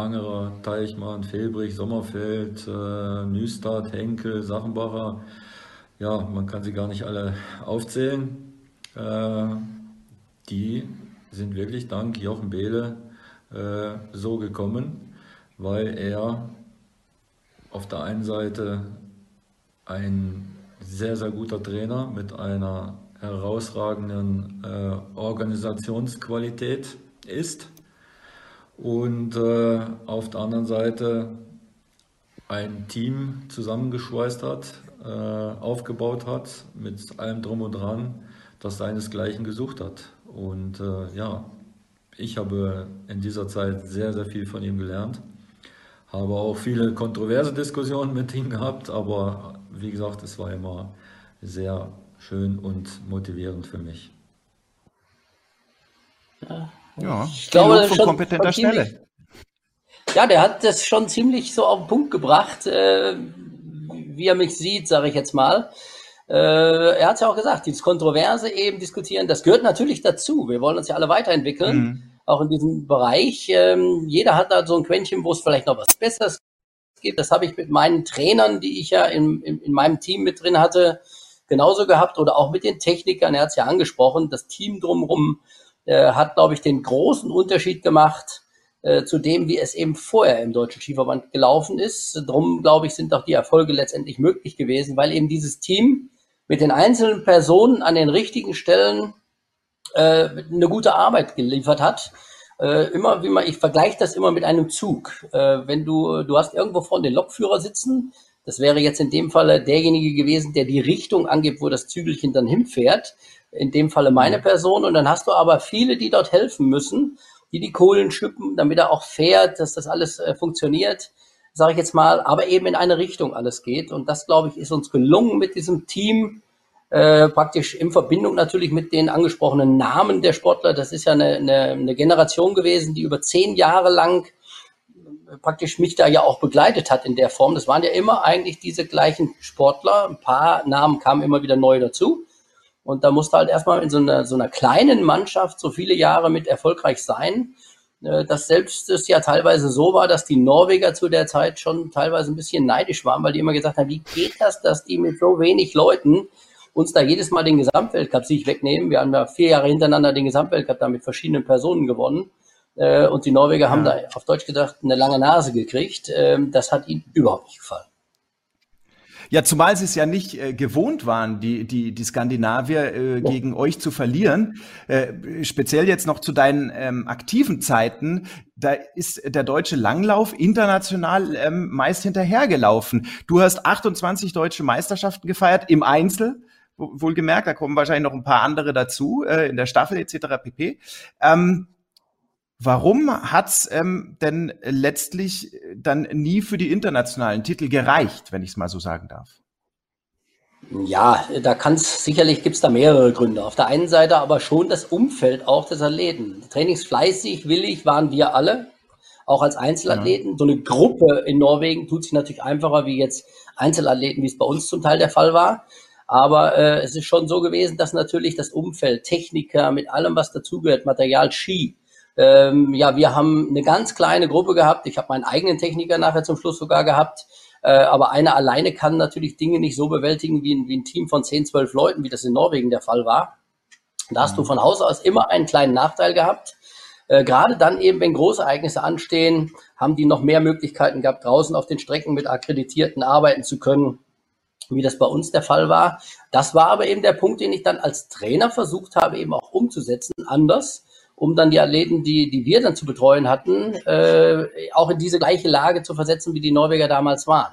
Angerer, 0.00 0.52
Teichmann, 0.62 1.24
Fehlbrich, 1.24 1.74
Sommerfeld, 1.74 2.66
äh, 2.66 3.26
Nüstad, 3.26 3.92
Henkel, 3.92 4.42
Sachenbacher. 4.42 5.20
Ja, 5.98 6.22
man 6.22 6.46
kann 6.46 6.62
sie 6.62 6.72
gar 6.72 6.88
nicht 6.88 7.04
alle 7.04 7.34
aufzählen. 7.64 8.54
Äh, 8.94 9.56
die 10.48 10.88
sind 11.30 11.54
wirklich 11.54 11.88
dank 11.88 12.18
Jochen 12.18 12.48
Behle 12.50 12.96
äh, 13.52 13.98
so 14.12 14.38
gekommen, 14.38 15.12
weil 15.58 15.98
er 15.98 16.48
auf 17.70 17.86
der 17.86 18.02
einen 18.02 18.24
Seite 18.24 18.86
ein 19.84 20.56
sehr, 20.80 21.16
sehr 21.16 21.30
guter 21.30 21.62
Trainer 21.62 22.06
mit 22.06 22.32
einer 22.32 22.98
herausragenden 23.20 24.64
äh, 24.64 25.18
Organisationsqualität 25.18 26.96
ist 27.26 27.68
und 28.82 29.36
äh, 29.36 29.80
auf 30.06 30.30
der 30.30 30.40
anderen 30.40 30.64
Seite 30.64 31.28
ein 32.48 32.88
Team 32.88 33.42
zusammengeschweißt 33.48 34.42
hat, 34.42 34.72
äh, 35.04 35.08
aufgebaut 35.08 36.26
hat, 36.26 36.64
mit 36.74 37.18
allem 37.18 37.42
drum 37.42 37.60
und 37.60 37.72
dran, 37.72 38.14
das 38.58 38.78
seinesgleichen 38.78 39.44
gesucht 39.44 39.80
hat. 39.80 40.04
Und 40.26 40.80
äh, 40.80 41.14
ja, 41.14 41.44
ich 42.16 42.38
habe 42.38 42.86
in 43.08 43.20
dieser 43.20 43.48
Zeit 43.48 43.86
sehr, 43.86 44.12
sehr 44.12 44.24
viel 44.24 44.46
von 44.46 44.62
ihm 44.62 44.78
gelernt. 44.78 45.20
Habe 46.08 46.34
auch 46.34 46.56
viele 46.56 46.92
kontroverse 46.94 47.52
Diskussionen 47.52 48.14
mit 48.14 48.34
ihm 48.34 48.50
gehabt, 48.50 48.90
aber 48.90 49.60
wie 49.70 49.90
gesagt, 49.90 50.22
es 50.22 50.38
war 50.38 50.52
immer 50.52 50.92
sehr 51.42 51.92
schön 52.18 52.58
und 52.58 53.08
motivierend 53.08 53.66
für 53.66 53.78
mich. 53.78 54.10
Ja, 56.48 56.72
ja 56.96 57.28
ich 57.32 57.50
glaube, 57.50 57.84
von 57.84 57.98
kompetenter 57.98 58.52
Stelle. 58.52 59.06
Ja, 60.14 60.26
der 60.26 60.42
hat 60.42 60.64
das 60.64 60.84
schon 60.84 61.08
ziemlich 61.08 61.54
so 61.54 61.64
auf 61.64 61.80
den 61.80 61.86
Punkt 61.86 62.10
gebracht, 62.10 62.66
äh, 62.66 63.16
wie 63.92 64.26
er 64.26 64.34
mich 64.34 64.56
sieht, 64.56 64.88
sage 64.88 65.08
ich 65.08 65.14
jetzt 65.14 65.34
mal. 65.34 65.70
Äh, 66.28 66.98
er 66.98 67.08
hat 67.08 67.14
es 67.14 67.20
ja 67.20 67.28
auch 67.28 67.36
gesagt, 67.36 67.66
dieses 67.66 67.82
Kontroverse 67.82 68.50
eben 68.50 68.78
diskutieren, 68.78 69.26
das 69.26 69.42
gehört 69.42 69.62
natürlich 69.62 70.00
dazu. 70.00 70.48
Wir 70.48 70.60
wollen 70.60 70.78
uns 70.78 70.88
ja 70.88 70.94
alle 70.94 71.08
weiterentwickeln, 71.08 71.76
mhm. 71.76 72.02
auch 72.26 72.40
in 72.40 72.48
diesem 72.48 72.86
Bereich. 72.86 73.48
Ähm, 73.50 74.04
jeder 74.08 74.36
hat 74.36 74.52
da 74.52 74.66
so 74.66 74.76
ein 74.76 74.84
Quäntchen, 74.84 75.24
wo 75.24 75.32
es 75.32 75.40
vielleicht 75.40 75.66
noch 75.66 75.78
was 75.78 75.96
Besseres 75.96 76.38
gibt. 77.00 77.18
Das 77.18 77.30
habe 77.30 77.46
ich 77.46 77.56
mit 77.56 77.70
meinen 77.70 78.04
Trainern, 78.04 78.60
die 78.60 78.80
ich 78.80 78.90
ja 78.90 79.04
in, 79.06 79.42
in, 79.42 79.60
in 79.60 79.72
meinem 79.72 80.00
Team 80.00 80.22
mit 80.22 80.42
drin 80.42 80.58
hatte, 80.58 81.00
genauso 81.48 81.86
gehabt 81.86 82.18
oder 82.18 82.36
auch 82.36 82.50
mit 82.52 82.62
den 82.62 82.78
Technikern. 82.78 83.34
Er 83.34 83.42
hat 83.42 83.48
es 83.48 83.56
ja 83.56 83.64
angesprochen, 83.64 84.30
das 84.30 84.46
Team 84.46 84.80
drumherum 84.80 85.40
äh, 85.84 86.12
hat, 86.12 86.34
glaube 86.34 86.54
ich, 86.54 86.60
den 86.60 86.82
großen 86.82 87.30
Unterschied 87.30 87.82
gemacht 87.82 88.42
äh, 88.82 89.04
zu 89.04 89.18
dem, 89.18 89.48
wie 89.48 89.58
es 89.58 89.74
eben 89.74 89.94
vorher 89.94 90.42
im 90.42 90.52
Deutschen 90.52 90.80
Skiverband 90.80 91.32
gelaufen 91.32 91.78
ist. 91.78 92.22
Drum, 92.26 92.62
glaube 92.62 92.86
ich, 92.86 92.94
sind 92.94 93.12
auch 93.12 93.24
die 93.24 93.34
Erfolge 93.34 93.72
letztendlich 93.72 94.18
möglich 94.18 94.56
gewesen, 94.56 94.96
weil 94.96 95.12
eben 95.12 95.28
dieses 95.28 95.60
Team 95.60 96.10
mit 96.48 96.60
den 96.60 96.70
einzelnen 96.70 97.24
Personen 97.24 97.82
an 97.82 97.94
den 97.94 98.08
richtigen 98.08 98.54
Stellen 98.54 99.14
äh, 99.94 100.28
eine 100.28 100.68
gute 100.68 100.94
Arbeit 100.94 101.36
geliefert 101.36 101.80
hat. 101.80 102.12
Äh, 102.58 102.88
immer 102.92 103.22
wie 103.22 103.28
man, 103.28 103.46
ich 103.46 103.56
vergleiche 103.56 103.96
das 103.98 104.16
immer 104.16 104.32
mit 104.32 104.44
einem 104.44 104.68
Zug. 104.68 105.26
Äh, 105.32 105.66
wenn 105.66 105.84
du, 105.84 106.22
du 106.22 106.36
hast 106.36 106.54
irgendwo 106.54 106.80
vorne 106.80 107.08
den 107.08 107.14
Lokführer 107.14 107.60
sitzen, 107.60 108.12
das 108.44 108.58
wäre 108.58 108.80
jetzt 108.80 109.00
in 109.00 109.10
dem 109.10 109.30
Falle 109.30 109.62
derjenige 109.62 110.14
gewesen, 110.14 110.52
der 110.52 110.64
die 110.64 110.80
Richtung 110.80 111.26
angibt, 111.26 111.60
wo 111.60 111.68
das 111.68 111.86
Zügelchen 111.86 112.32
dann 112.32 112.46
hinfährt. 112.46 113.14
In 113.52 113.70
dem 113.70 113.90
Falle 113.90 114.10
meine. 114.10 114.40
Person. 114.40 114.84
Und 114.84 114.94
dann 114.94 115.08
hast 115.08 115.26
du 115.26 115.32
aber 115.32 115.60
viele, 115.60 115.96
die 115.96 116.10
dort 116.10 116.32
helfen 116.32 116.66
müssen, 116.66 117.18
die 117.52 117.60
die 117.60 117.72
Kohlen 117.72 118.10
schippen, 118.10 118.56
damit 118.56 118.78
er 118.78 118.92
auch 118.92 119.02
fährt, 119.02 119.58
dass 119.58 119.74
das 119.74 119.86
alles 119.86 120.18
äh, 120.18 120.34
funktioniert 120.34 121.10
sage 121.52 121.72
ich 121.72 121.78
jetzt 121.78 121.94
mal, 121.94 122.20
aber 122.20 122.46
eben 122.46 122.66
in 122.66 122.74
eine 122.74 122.98
Richtung 122.98 123.34
alles 123.34 123.62
geht. 123.62 123.92
Und 123.92 124.08
das, 124.08 124.26
glaube 124.26 124.48
ich, 124.48 124.56
ist 124.56 124.72
uns 124.72 124.90
gelungen 124.90 125.38
mit 125.38 125.54
diesem 125.54 125.86
Team, 125.86 126.42
äh, 126.90 127.28
praktisch 127.28 127.74
in 127.74 127.92
Verbindung 127.92 128.34
natürlich 128.34 128.72
mit 128.72 128.92
den 128.92 129.08
angesprochenen 129.08 129.76
Namen 129.76 130.22
der 130.22 130.32
Sportler. 130.32 130.74
Das 130.74 130.92
ist 130.92 131.04
ja 131.04 131.12
eine, 131.12 131.36
eine, 131.36 131.62
eine 131.72 131.94
Generation 131.94 132.54
gewesen, 132.54 132.94
die 132.94 133.02
über 133.02 133.20
zehn 133.20 133.54
Jahre 133.54 133.90
lang 133.90 134.26
äh, 134.96 135.36
praktisch 135.40 135.78
mich 135.78 135.94
da 135.94 136.08
ja 136.08 136.22
auch 136.22 136.40
begleitet 136.40 136.90
hat 136.90 137.04
in 137.04 137.14
der 137.14 137.30
Form. 137.30 137.54
Das 137.54 137.68
waren 137.68 137.82
ja 137.82 137.90
immer 137.90 138.24
eigentlich 138.24 138.58
diese 138.58 138.86
gleichen 138.86 139.34
Sportler. 139.40 140.08
Ein 140.08 140.20
paar 140.20 140.66
Namen 140.66 140.98
kamen 140.98 141.22
immer 141.22 141.42
wieder 141.42 141.56
neu 141.56 141.78
dazu. 141.78 142.24
Und 142.82 143.04
da 143.04 143.10
musste 143.10 143.36
halt 143.36 143.50
erstmal 143.50 143.82
in 143.82 143.90
so 143.90 143.98
einer, 143.98 144.24
so 144.24 144.34
einer 144.34 144.48
kleinen 144.48 145.02
Mannschaft 145.02 145.60
so 145.60 145.70
viele 145.70 145.94
Jahre 145.94 146.30
mit 146.30 146.46
erfolgreich 146.46 147.02
sein. 147.02 147.54
Äh, 148.02 148.24
dass 148.24 148.46
selbst 148.46 148.88
es 148.88 149.08
ja 149.08 149.20
teilweise 149.20 149.68
so 149.68 149.92
war, 149.92 150.08
dass 150.08 150.24
die 150.24 150.36
Norweger 150.36 150.94
zu 150.94 151.08
der 151.08 151.26
Zeit 151.26 151.60
schon 151.60 151.90
teilweise 151.90 152.32
ein 152.32 152.36
bisschen 152.36 152.64
neidisch 152.64 153.04
waren, 153.04 153.22
weil 153.22 153.32
die 153.32 153.40
immer 153.40 153.52
gesagt 153.52 153.76
haben, 153.76 153.88
wie 153.88 154.02
geht 154.14 154.40
das, 154.40 154.62
dass 154.62 154.84
die 154.84 154.98
mit 154.98 155.18
so 155.18 155.38
wenig 155.38 155.74
Leuten 155.74 156.28
uns 156.72 156.92
da 156.92 157.02
jedes 157.02 157.30
Mal 157.30 157.44
den 157.44 157.58
Gesamtweltcup 157.58 158.24
sich 158.24 158.46
wegnehmen. 158.46 158.90
Wir 158.90 159.00
haben 159.00 159.12
ja 159.12 159.26
vier 159.26 159.50
Jahre 159.50 159.68
hintereinander 159.68 160.12
den 160.12 160.24
Gesamtweltcup 160.24 160.78
da 160.78 160.88
mit 160.88 161.04
verschiedenen 161.04 161.44
Personen 161.44 161.86
gewonnen. 161.86 162.30
Äh, 162.76 163.06
und 163.08 163.26
die 163.26 163.32
Norweger 163.32 163.66
ja. 163.66 163.70
haben 163.70 163.84
da 163.84 163.98
auf 164.14 164.24
Deutsch 164.24 164.46
gedacht 164.46 164.76
eine 164.82 164.94
lange 164.94 165.18
Nase 165.18 165.52
gekriegt. 165.52 166.10
Ähm, 166.14 166.50
das 166.52 166.72
hat 166.72 166.88
ihnen 166.88 167.04
überhaupt 167.12 167.46
nicht 167.46 167.58
gefallen. 167.58 167.89
Ja, 169.30 169.44
zumal 169.44 169.76
sie 169.76 169.84
es 169.84 169.94
ja 169.94 170.06
nicht 170.06 170.34
äh, 170.34 170.52
gewohnt 170.52 171.06
waren, 171.06 171.38
die, 171.38 171.64
die, 171.64 171.92
die 171.94 172.04
Skandinavier 172.04 172.92
äh, 172.92 173.14
ja. 173.14 173.20
gegen 173.20 173.54
euch 173.54 173.78
zu 173.78 173.92
verlieren. 173.92 174.60
Äh, 174.88 175.44
speziell 175.44 175.86
jetzt 175.86 176.06
noch 176.06 176.18
zu 176.18 176.32
deinen 176.32 176.72
ähm, 176.74 177.06
aktiven 177.06 177.60
Zeiten. 177.60 178.26
Da 178.56 178.72
ist 178.72 179.22
der 179.24 179.44
deutsche 179.44 179.76
Langlauf 179.76 180.34
international 180.36 181.36
ähm, 181.36 181.68
meist 181.70 182.02
hinterhergelaufen. 182.02 183.06
Du 183.28 183.40
hast 183.40 183.64
28 183.64 184.32
deutsche 184.32 184.64
Meisterschaften 184.64 185.28
gefeiert 185.28 185.70
im 185.70 185.84
Einzel. 185.84 186.42
Wohlgemerkt, 186.76 187.46
da 187.46 187.54
kommen 187.54 187.76
wahrscheinlich 187.76 188.10
noch 188.10 188.14
ein 188.14 188.24
paar 188.24 188.42
andere 188.42 188.72
dazu, 188.72 189.24
äh, 189.24 189.48
in 189.48 189.56
der 189.56 189.66
Staffel 189.66 189.98
etc. 189.98 190.42
pp. 190.42 190.80
Ähm, 191.20 191.68
Warum 192.62 193.10
hat's 193.10 193.66
ähm, 193.72 194.18
denn 194.20 194.52
letztlich 194.62 195.50
dann 195.74 196.02
nie 196.12 196.42
für 196.42 196.58
die 196.58 196.70
internationalen 196.70 197.42
Titel 197.42 197.68
gereicht, 197.68 198.32
wenn 198.32 198.42
ich 198.42 198.50
es 198.50 198.56
mal 198.58 198.68
so 198.68 198.78
sagen 198.78 199.08
darf? 199.08 199.40
Ja, 200.84 201.24
da 201.42 201.54
kann 201.54 201.74
es 201.74 202.04
sicherlich 202.04 202.42
gibt's 202.42 202.60
da 202.60 202.68
mehrere 202.68 203.12
Gründe. 203.12 203.44
Auf 203.44 203.56
der 203.56 203.66
einen 203.66 203.88
Seite 203.88 204.18
aber 204.18 204.40
schon 204.40 204.68
das 204.68 204.84
Umfeld 204.84 205.48
auch 205.48 205.66
des 205.66 205.80
Athleten. 205.80 206.44
Trainingsfleißig, 206.50 207.48
willig 207.48 207.86
waren 207.86 208.10
wir 208.10 208.34
alle, 208.34 208.66
auch 209.24 209.40
als 209.40 209.56
Einzelathleten. 209.56 210.36
So 210.36 210.44
eine 210.44 210.58
Gruppe 210.58 211.24
in 211.26 211.38
Norwegen 211.38 211.88
tut 211.88 212.04
sich 212.04 212.12
natürlich 212.12 212.42
einfacher 212.42 212.84
wie 212.84 212.98
jetzt 212.98 213.24
Einzelathleten, 213.56 214.22
wie 214.22 214.26
es 214.28 214.36
bei 214.36 214.44
uns 214.44 214.68
zum 214.68 214.82
Teil 214.82 214.98
der 214.98 215.08
Fall 215.08 215.32
war. 215.32 215.64
Aber 216.06 216.58
äh, 216.58 216.82
es 216.82 216.94
ist 216.94 217.06
schon 217.06 217.26
so 217.26 217.40
gewesen, 217.40 217.78
dass 217.78 217.94
natürlich 217.94 218.36
das 218.36 218.50
Umfeld, 218.50 219.04
Techniker, 219.04 219.72
mit 219.72 219.88
allem, 219.88 220.14
was 220.14 220.30
dazugehört, 220.30 220.84
Material, 220.84 221.32
Ski, 221.32 221.76
ähm, 222.20 222.74
ja, 222.74 222.96
wir 222.96 223.16
haben 223.16 223.48
eine 223.48 223.62
ganz 223.62 223.94
kleine 223.94 224.28
Gruppe 224.28 224.54
gehabt. 224.54 224.86
Ich 224.86 224.98
habe 224.98 225.06
meinen 225.08 225.24
eigenen 225.24 225.56
Techniker 225.56 225.96
nachher 225.96 226.22
zum 226.22 226.36
Schluss 226.36 226.58
sogar 226.58 226.84
gehabt. 226.84 227.26
Äh, 227.62 227.70
aber 227.70 228.10
einer 228.10 228.36
alleine 228.36 228.74
kann 228.74 228.98
natürlich 228.98 229.38
Dinge 229.38 229.58
nicht 229.58 229.74
so 229.74 229.88
bewältigen 229.88 230.42
wie 230.42 230.54
ein, 230.54 230.68
wie 230.68 230.76
ein 230.76 230.84
Team 230.84 231.08
von 231.08 231.24
10, 231.24 231.46
12 231.46 231.72
Leuten, 231.72 232.04
wie 232.04 232.10
das 232.10 232.24
in 232.24 232.34
Norwegen 232.34 232.68
der 232.68 232.82
Fall 232.82 233.06
war. 233.06 233.38
Da 234.10 234.22
hast 234.22 234.36
du 234.36 234.44
von 234.44 234.60
Haus 234.60 234.82
aus 234.82 235.00
immer 235.00 235.30
einen 235.30 235.46
kleinen 235.46 235.72
Nachteil 235.72 236.12
gehabt. 236.12 236.56
Äh, 237.08 237.24
Gerade 237.24 237.56
dann 237.56 237.80
eben, 237.80 238.00
wenn 238.00 238.12
Großereignisse 238.12 238.82
anstehen, 238.82 239.52
haben 239.74 239.96
die 239.96 240.04
noch 240.04 240.20
mehr 240.20 240.40
Möglichkeiten 240.40 241.00
gehabt, 241.00 241.24
draußen 241.24 241.56
auf 241.56 241.68
den 241.68 241.78
Strecken 241.78 242.12
mit 242.12 242.26
Akkreditierten 242.26 243.02
arbeiten 243.02 243.44
zu 243.44 243.58
können, 243.58 243.98
wie 244.68 244.82
das 244.82 244.98
bei 244.98 245.06
uns 245.06 245.30
der 245.30 245.42
Fall 245.42 245.70
war. 245.70 246.02
Das 246.32 246.54
war 246.54 246.66
aber 246.66 246.86
eben 246.86 247.00
der 247.00 247.14
Punkt, 247.14 247.40
den 247.40 247.54
ich 247.54 247.62
dann 247.62 247.78
als 247.78 248.10
Trainer 248.10 248.50
versucht 248.50 248.94
habe, 248.94 249.16
eben 249.16 249.32
auch 249.32 249.52
umzusetzen, 249.52 250.12
anders, 250.26 250.84
um 251.20 251.36
dann 251.36 251.50
die 251.50 251.60
Athleten, 251.60 252.02
die, 252.02 252.30
die 252.30 252.46
wir 252.46 252.62
dann 252.62 252.74
zu 252.74 252.86
betreuen 252.86 253.28
hatten, 253.28 253.74
äh, 253.86 254.46
auch 254.72 254.88
in 254.88 254.98
diese 254.98 255.18
gleiche 255.18 255.48
Lage 255.48 255.82
zu 255.82 255.94
versetzen, 255.94 256.32
wie 256.32 256.40
die 256.40 256.50
Norweger 256.50 256.88
damals 256.88 257.26
waren. 257.26 257.52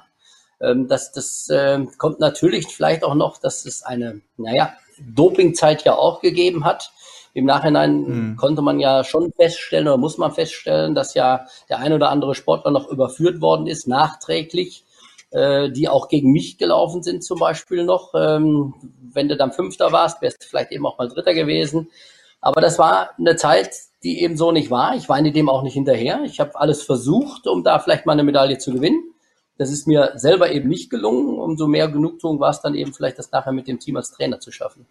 Ähm, 0.58 0.88
das 0.88 1.12
das 1.12 1.50
äh, 1.50 1.84
kommt 1.98 2.18
natürlich 2.18 2.66
vielleicht 2.66 3.04
auch 3.04 3.14
noch, 3.14 3.36
dass 3.36 3.66
es 3.66 3.82
eine, 3.82 4.22
naja, 4.38 4.72
Dopingzeit 5.14 5.84
ja 5.84 5.96
auch 5.96 6.22
gegeben 6.22 6.64
hat. 6.64 6.92
Im 7.34 7.44
Nachhinein 7.44 8.00
Mhm. 8.00 8.36
konnte 8.36 8.62
man 8.62 8.80
ja 8.80 9.04
schon 9.04 9.32
feststellen 9.36 9.86
oder 9.86 9.98
muss 9.98 10.16
man 10.16 10.32
feststellen, 10.32 10.94
dass 10.94 11.12
ja 11.12 11.44
der 11.68 11.80
ein 11.80 11.92
oder 11.92 12.08
andere 12.08 12.34
Sportler 12.34 12.70
noch 12.70 12.88
überführt 12.88 13.42
worden 13.42 13.66
ist, 13.66 13.86
nachträglich, 13.86 14.82
äh, 15.30 15.70
die 15.70 15.90
auch 15.90 16.08
gegen 16.08 16.32
mich 16.32 16.56
gelaufen 16.56 17.02
sind 17.02 17.22
zum 17.22 17.38
Beispiel 17.38 17.84
noch. 17.84 18.14
Ähm, 18.14 18.72
wenn 19.12 19.28
du 19.28 19.36
dann 19.36 19.52
Fünfter 19.52 19.92
warst, 19.92 20.22
wärst 20.22 20.42
du 20.42 20.48
vielleicht 20.48 20.72
eben 20.72 20.86
auch 20.86 20.96
mal 20.96 21.08
Dritter 21.08 21.34
gewesen. 21.34 21.90
Aber 22.48 22.62
das 22.62 22.78
war 22.78 23.10
eine 23.18 23.36
Zeit, 23.36 23.76
die 24.02 24.22
eben 24.22 24.38
so 24.38 24.52
nicht 24.52 24.70
war. 24.70 24.96
Ich 24.96 25.10
weine 25.10 25.32
dem 25.32 25.50
auch 25.50 25.62
nicht 25.62 25.74
hinterher. 25.74 26.22
Ich 26.24 26.40
habe 26.40 26.58
alles 26.58 26.82
versucht, 26.82 27.46
um 27.46 27.62
da 27.62 27.78
vielleicht 27.78 28.06
mal 28.06 28.14
eine 28.14 28.22
Medaille 28.22 28.56
zu 28.56 28.72
gewinnen. 28.72 29.02
Das 29.58 29.70
ist 29.70 29.86
mir 29.86 30.12
selber 30.14 30.50
eben 30.50 30.66
nicht 30.66 30.88
gelungen. 30.88 31.38
Umso 31.38 31.66
mehr 31.66 31.88
Genugtuung 31.88 32.40
war 32.40 32.48
es 32.48 32.62
dann 32.62 32.74
eben 32.74 32.94
vielleicht, 32.94 33.18
das 33.18 33.32
nachher 33.32 33.52
mit 33.52 33.68
dem 33.68 33.78
Team 33.78 33.98
als 33.98 34.12
Trainer 34.12 34.40
zu 34.40 34.50
schaffen. 34.50 34.86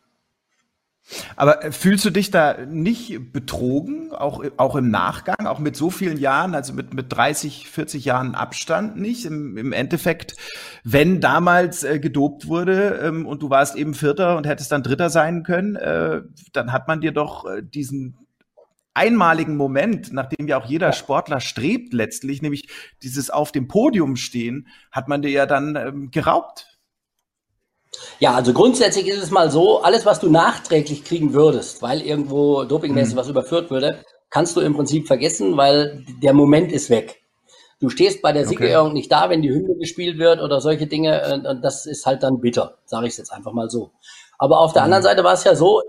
Aber 1.36 1.72
fühlst 1.72 2.04
du 2.06 2.10
dich 2.10 2.32
da 2.32 2.65
nicht 2.65 3.32
betrogen, 3.32 4.12
auch, 4.12 4.43
auch 4.58 4.76
im 4.76 4.89
Nachgang, 4.89 5.48
auch 5.48 5.60
mit 5.60 5.76
so 5.76 5.89
vielen 5.89 6.17
Jahren, 6.17 6.54
also 6.54 6.74
mit, 6.74 6.93
mit 6.93 7.06
30, 7.10 7.70
40 7.70 8.06
Jahren 8.06 8.36
Abstand 8.36 8.98
nicht? 8.98 9.26
Im, 9.26 9.58
im 9.58 9.72
Endeffekt, 9.72 10.36
wenn 10.84 11.22
damals 11.22 11.84
äh, 11.84 12.00
gedopt 12.00 12.48
wurde 12.48 13.00
ähm, 13.04 13.26
und 13.26 13.41
du 13.41 13.50
warst 13.50 13.76
eben 13.76 13.93
Vierter 13.93 14.38
und 14.38 14.46
hättest 14.48 14.72
dann 14.72 14.84
Dritter 14.84 15.10
sein 15.10 15.43
können, 15.43 15.76
äh, 15.76 16.22
dann 16.54 16.74
hat 16.74 16.88
man 16.88 17.00
dir 17.00 17.12
doch 17.12 17.46
äh, 17.46 17.63
diesen 17.63 18.17
einmaligen 18.98 19.56
Moment, 19.56 20.12
nach 20.12 20.28
dem 20.28 20.48
ja 20.48 20.58
auch 20.58 20.65
jeder 20.65 20.91
Sportler 20.91 21.39
strebt 21.39 21.93
letztlich, 21.93 22.41
nämlich 22.41 22.67
dieses 23.04 23.30
auf 23.30 23.52
dem 23.52 23.67
Podium 23.67 24.15
stehen, 24.15 24.67
hat 24.91 25.08
man 25.08 25.22
dir 25.22 25.30
ja 25.30 25.46
dann 25.46 25.76
ähm, 25.76 26.12
geraubt. 26.12 26.66
Ja, 28.20 28.34
also 28.36 28.54
grundsätzlich 28.54 29.08
ist 29.08 29.22
es 29.22 29.32
mal 29.32 29.52
so, 29.52 29.82
alles, 29.82 30.06
was 30.06 30.20
du 30.20 30.30
nachträglich 30.30 31.04
kriegen 31.04 31.34
würdest, 31.34 31.82
weil 31.82 32.02
irgendwo 32.02 32.64
dopingmäßig 32.64 33.14
Mhm. 33.14 33.20
was 33.20 33.30
überführt 33.30 33.70
würde, 33.70 34.00
kannst 34.30 34.56
du 34.56 34.62
im 34.62 34.76
Prinzip 34.76 35.08
vergessen, 35.08 35.56
weil 35.58 36.04
der 36.22 36.34
Moment 36.34 36.72
ist 36.72 36.90
weg. 36.90 37.22
Du 37.80 37.90
stehst 37.90 38.22
bei 38.24 38.32
der 38.32 38.42
Okay. 38.42 38.50
Siegerehrung 38.50 38.94
nicht 38.94 39.12
da, 39.12 39.30
wenn 39.30 39.42
die 39.44 39.50
Hymne 39.52 39.76
gespielt 39.76 40.18
wird 40.18 40.42
oder 40.42 40.60
solche 40.62 40.88
Dinge, 40.88 41.22
und, 41.34 41.46
und 41.46 41.62
das 41.62 41.86
ist 41.86 42.06
halt 42.08 42.24
dann 42.24 42.40
bitter, 42.42 42.78
sage 42.86 43.08
ich 43.08 43.18
jetzt 43.18 43.32
einfach 43.32 43.54
mal 43.54 43.70
so. 43.70 43.92
Aber 44.40 44.60
auf 44.60 44.74
der 44.74 44.84
anderen 44.84 45.04
Seite 45.04 45.24
war 45.24 45.34
es 45.34 45.44
ja 45.44 45.56
so, 45.56 45.82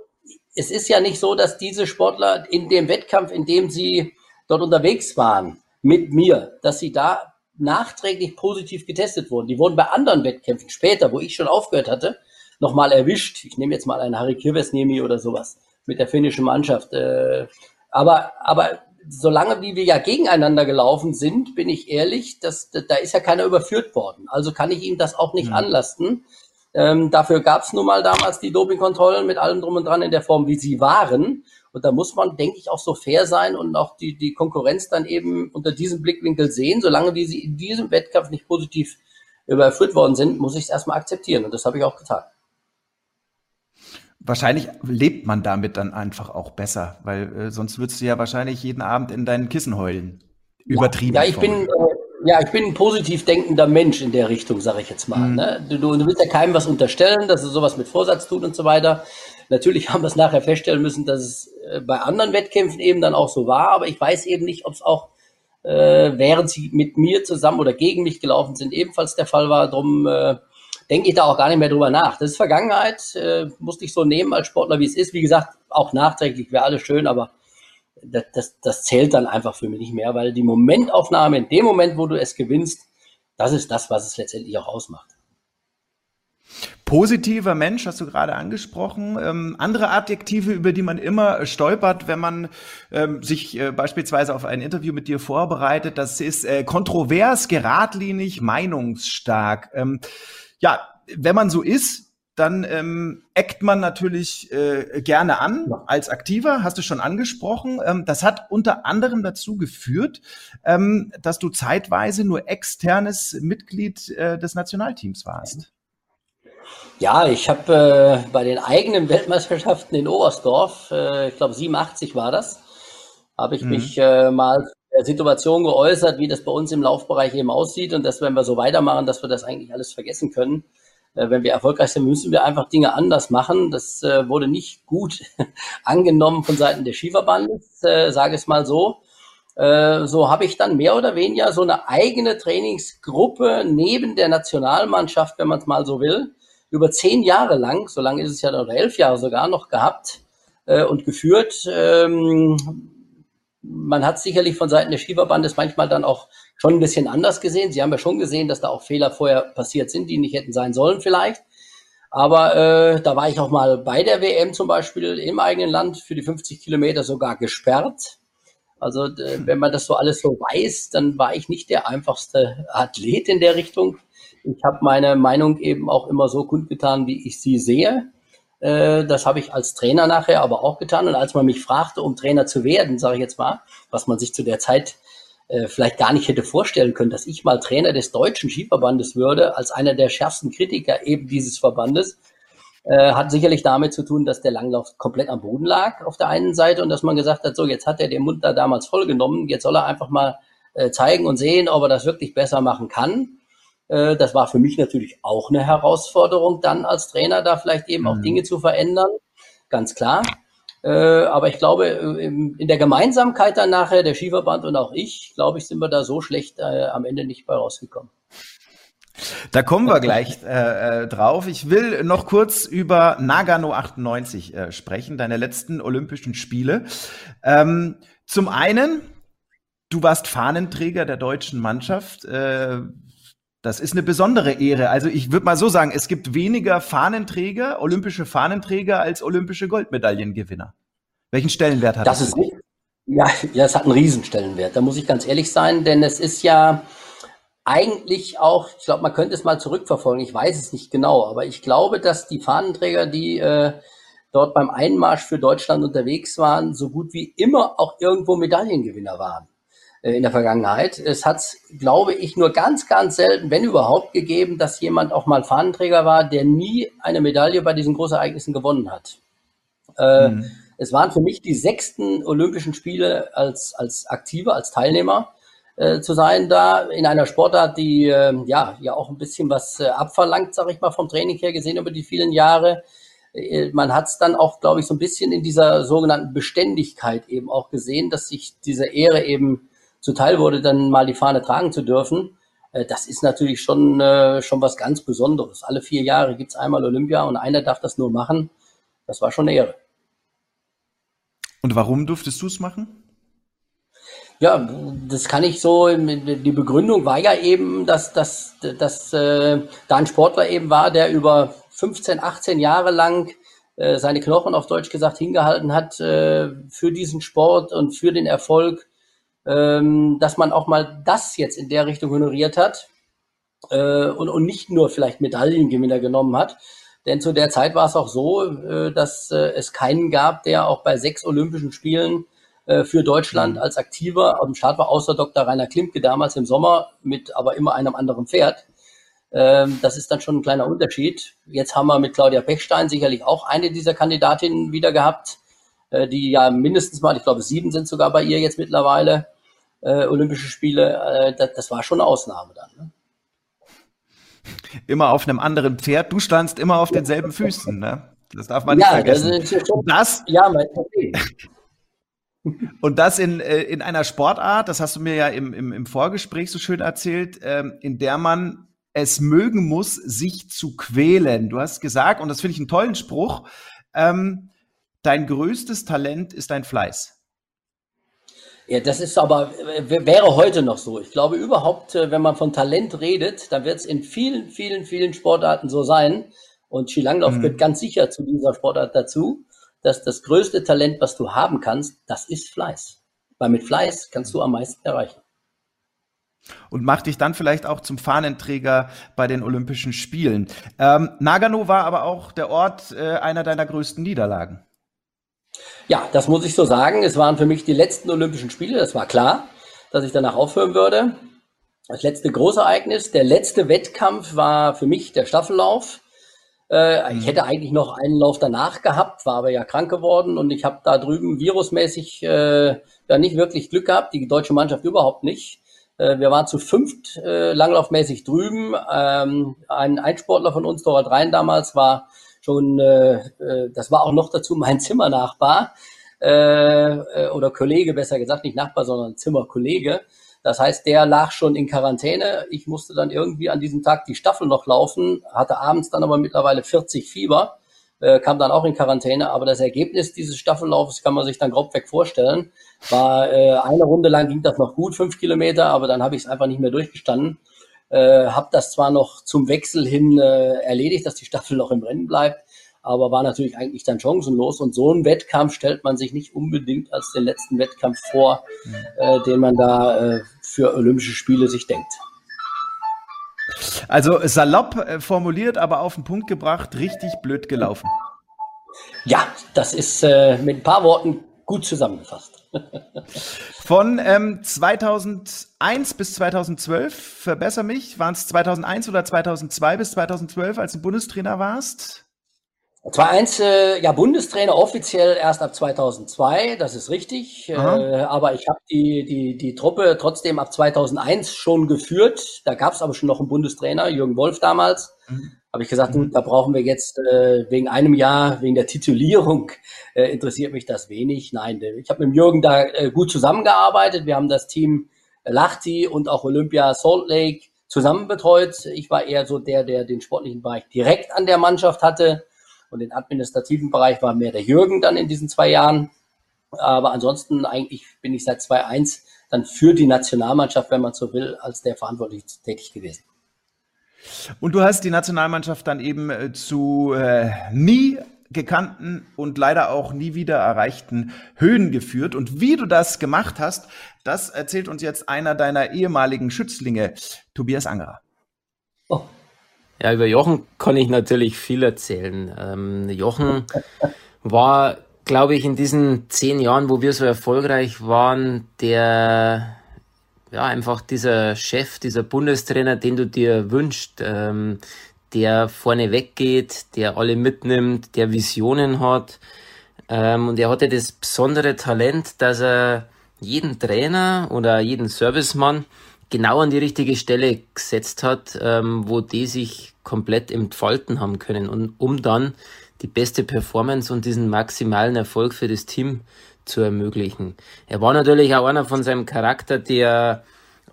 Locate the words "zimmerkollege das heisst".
439.18-440.86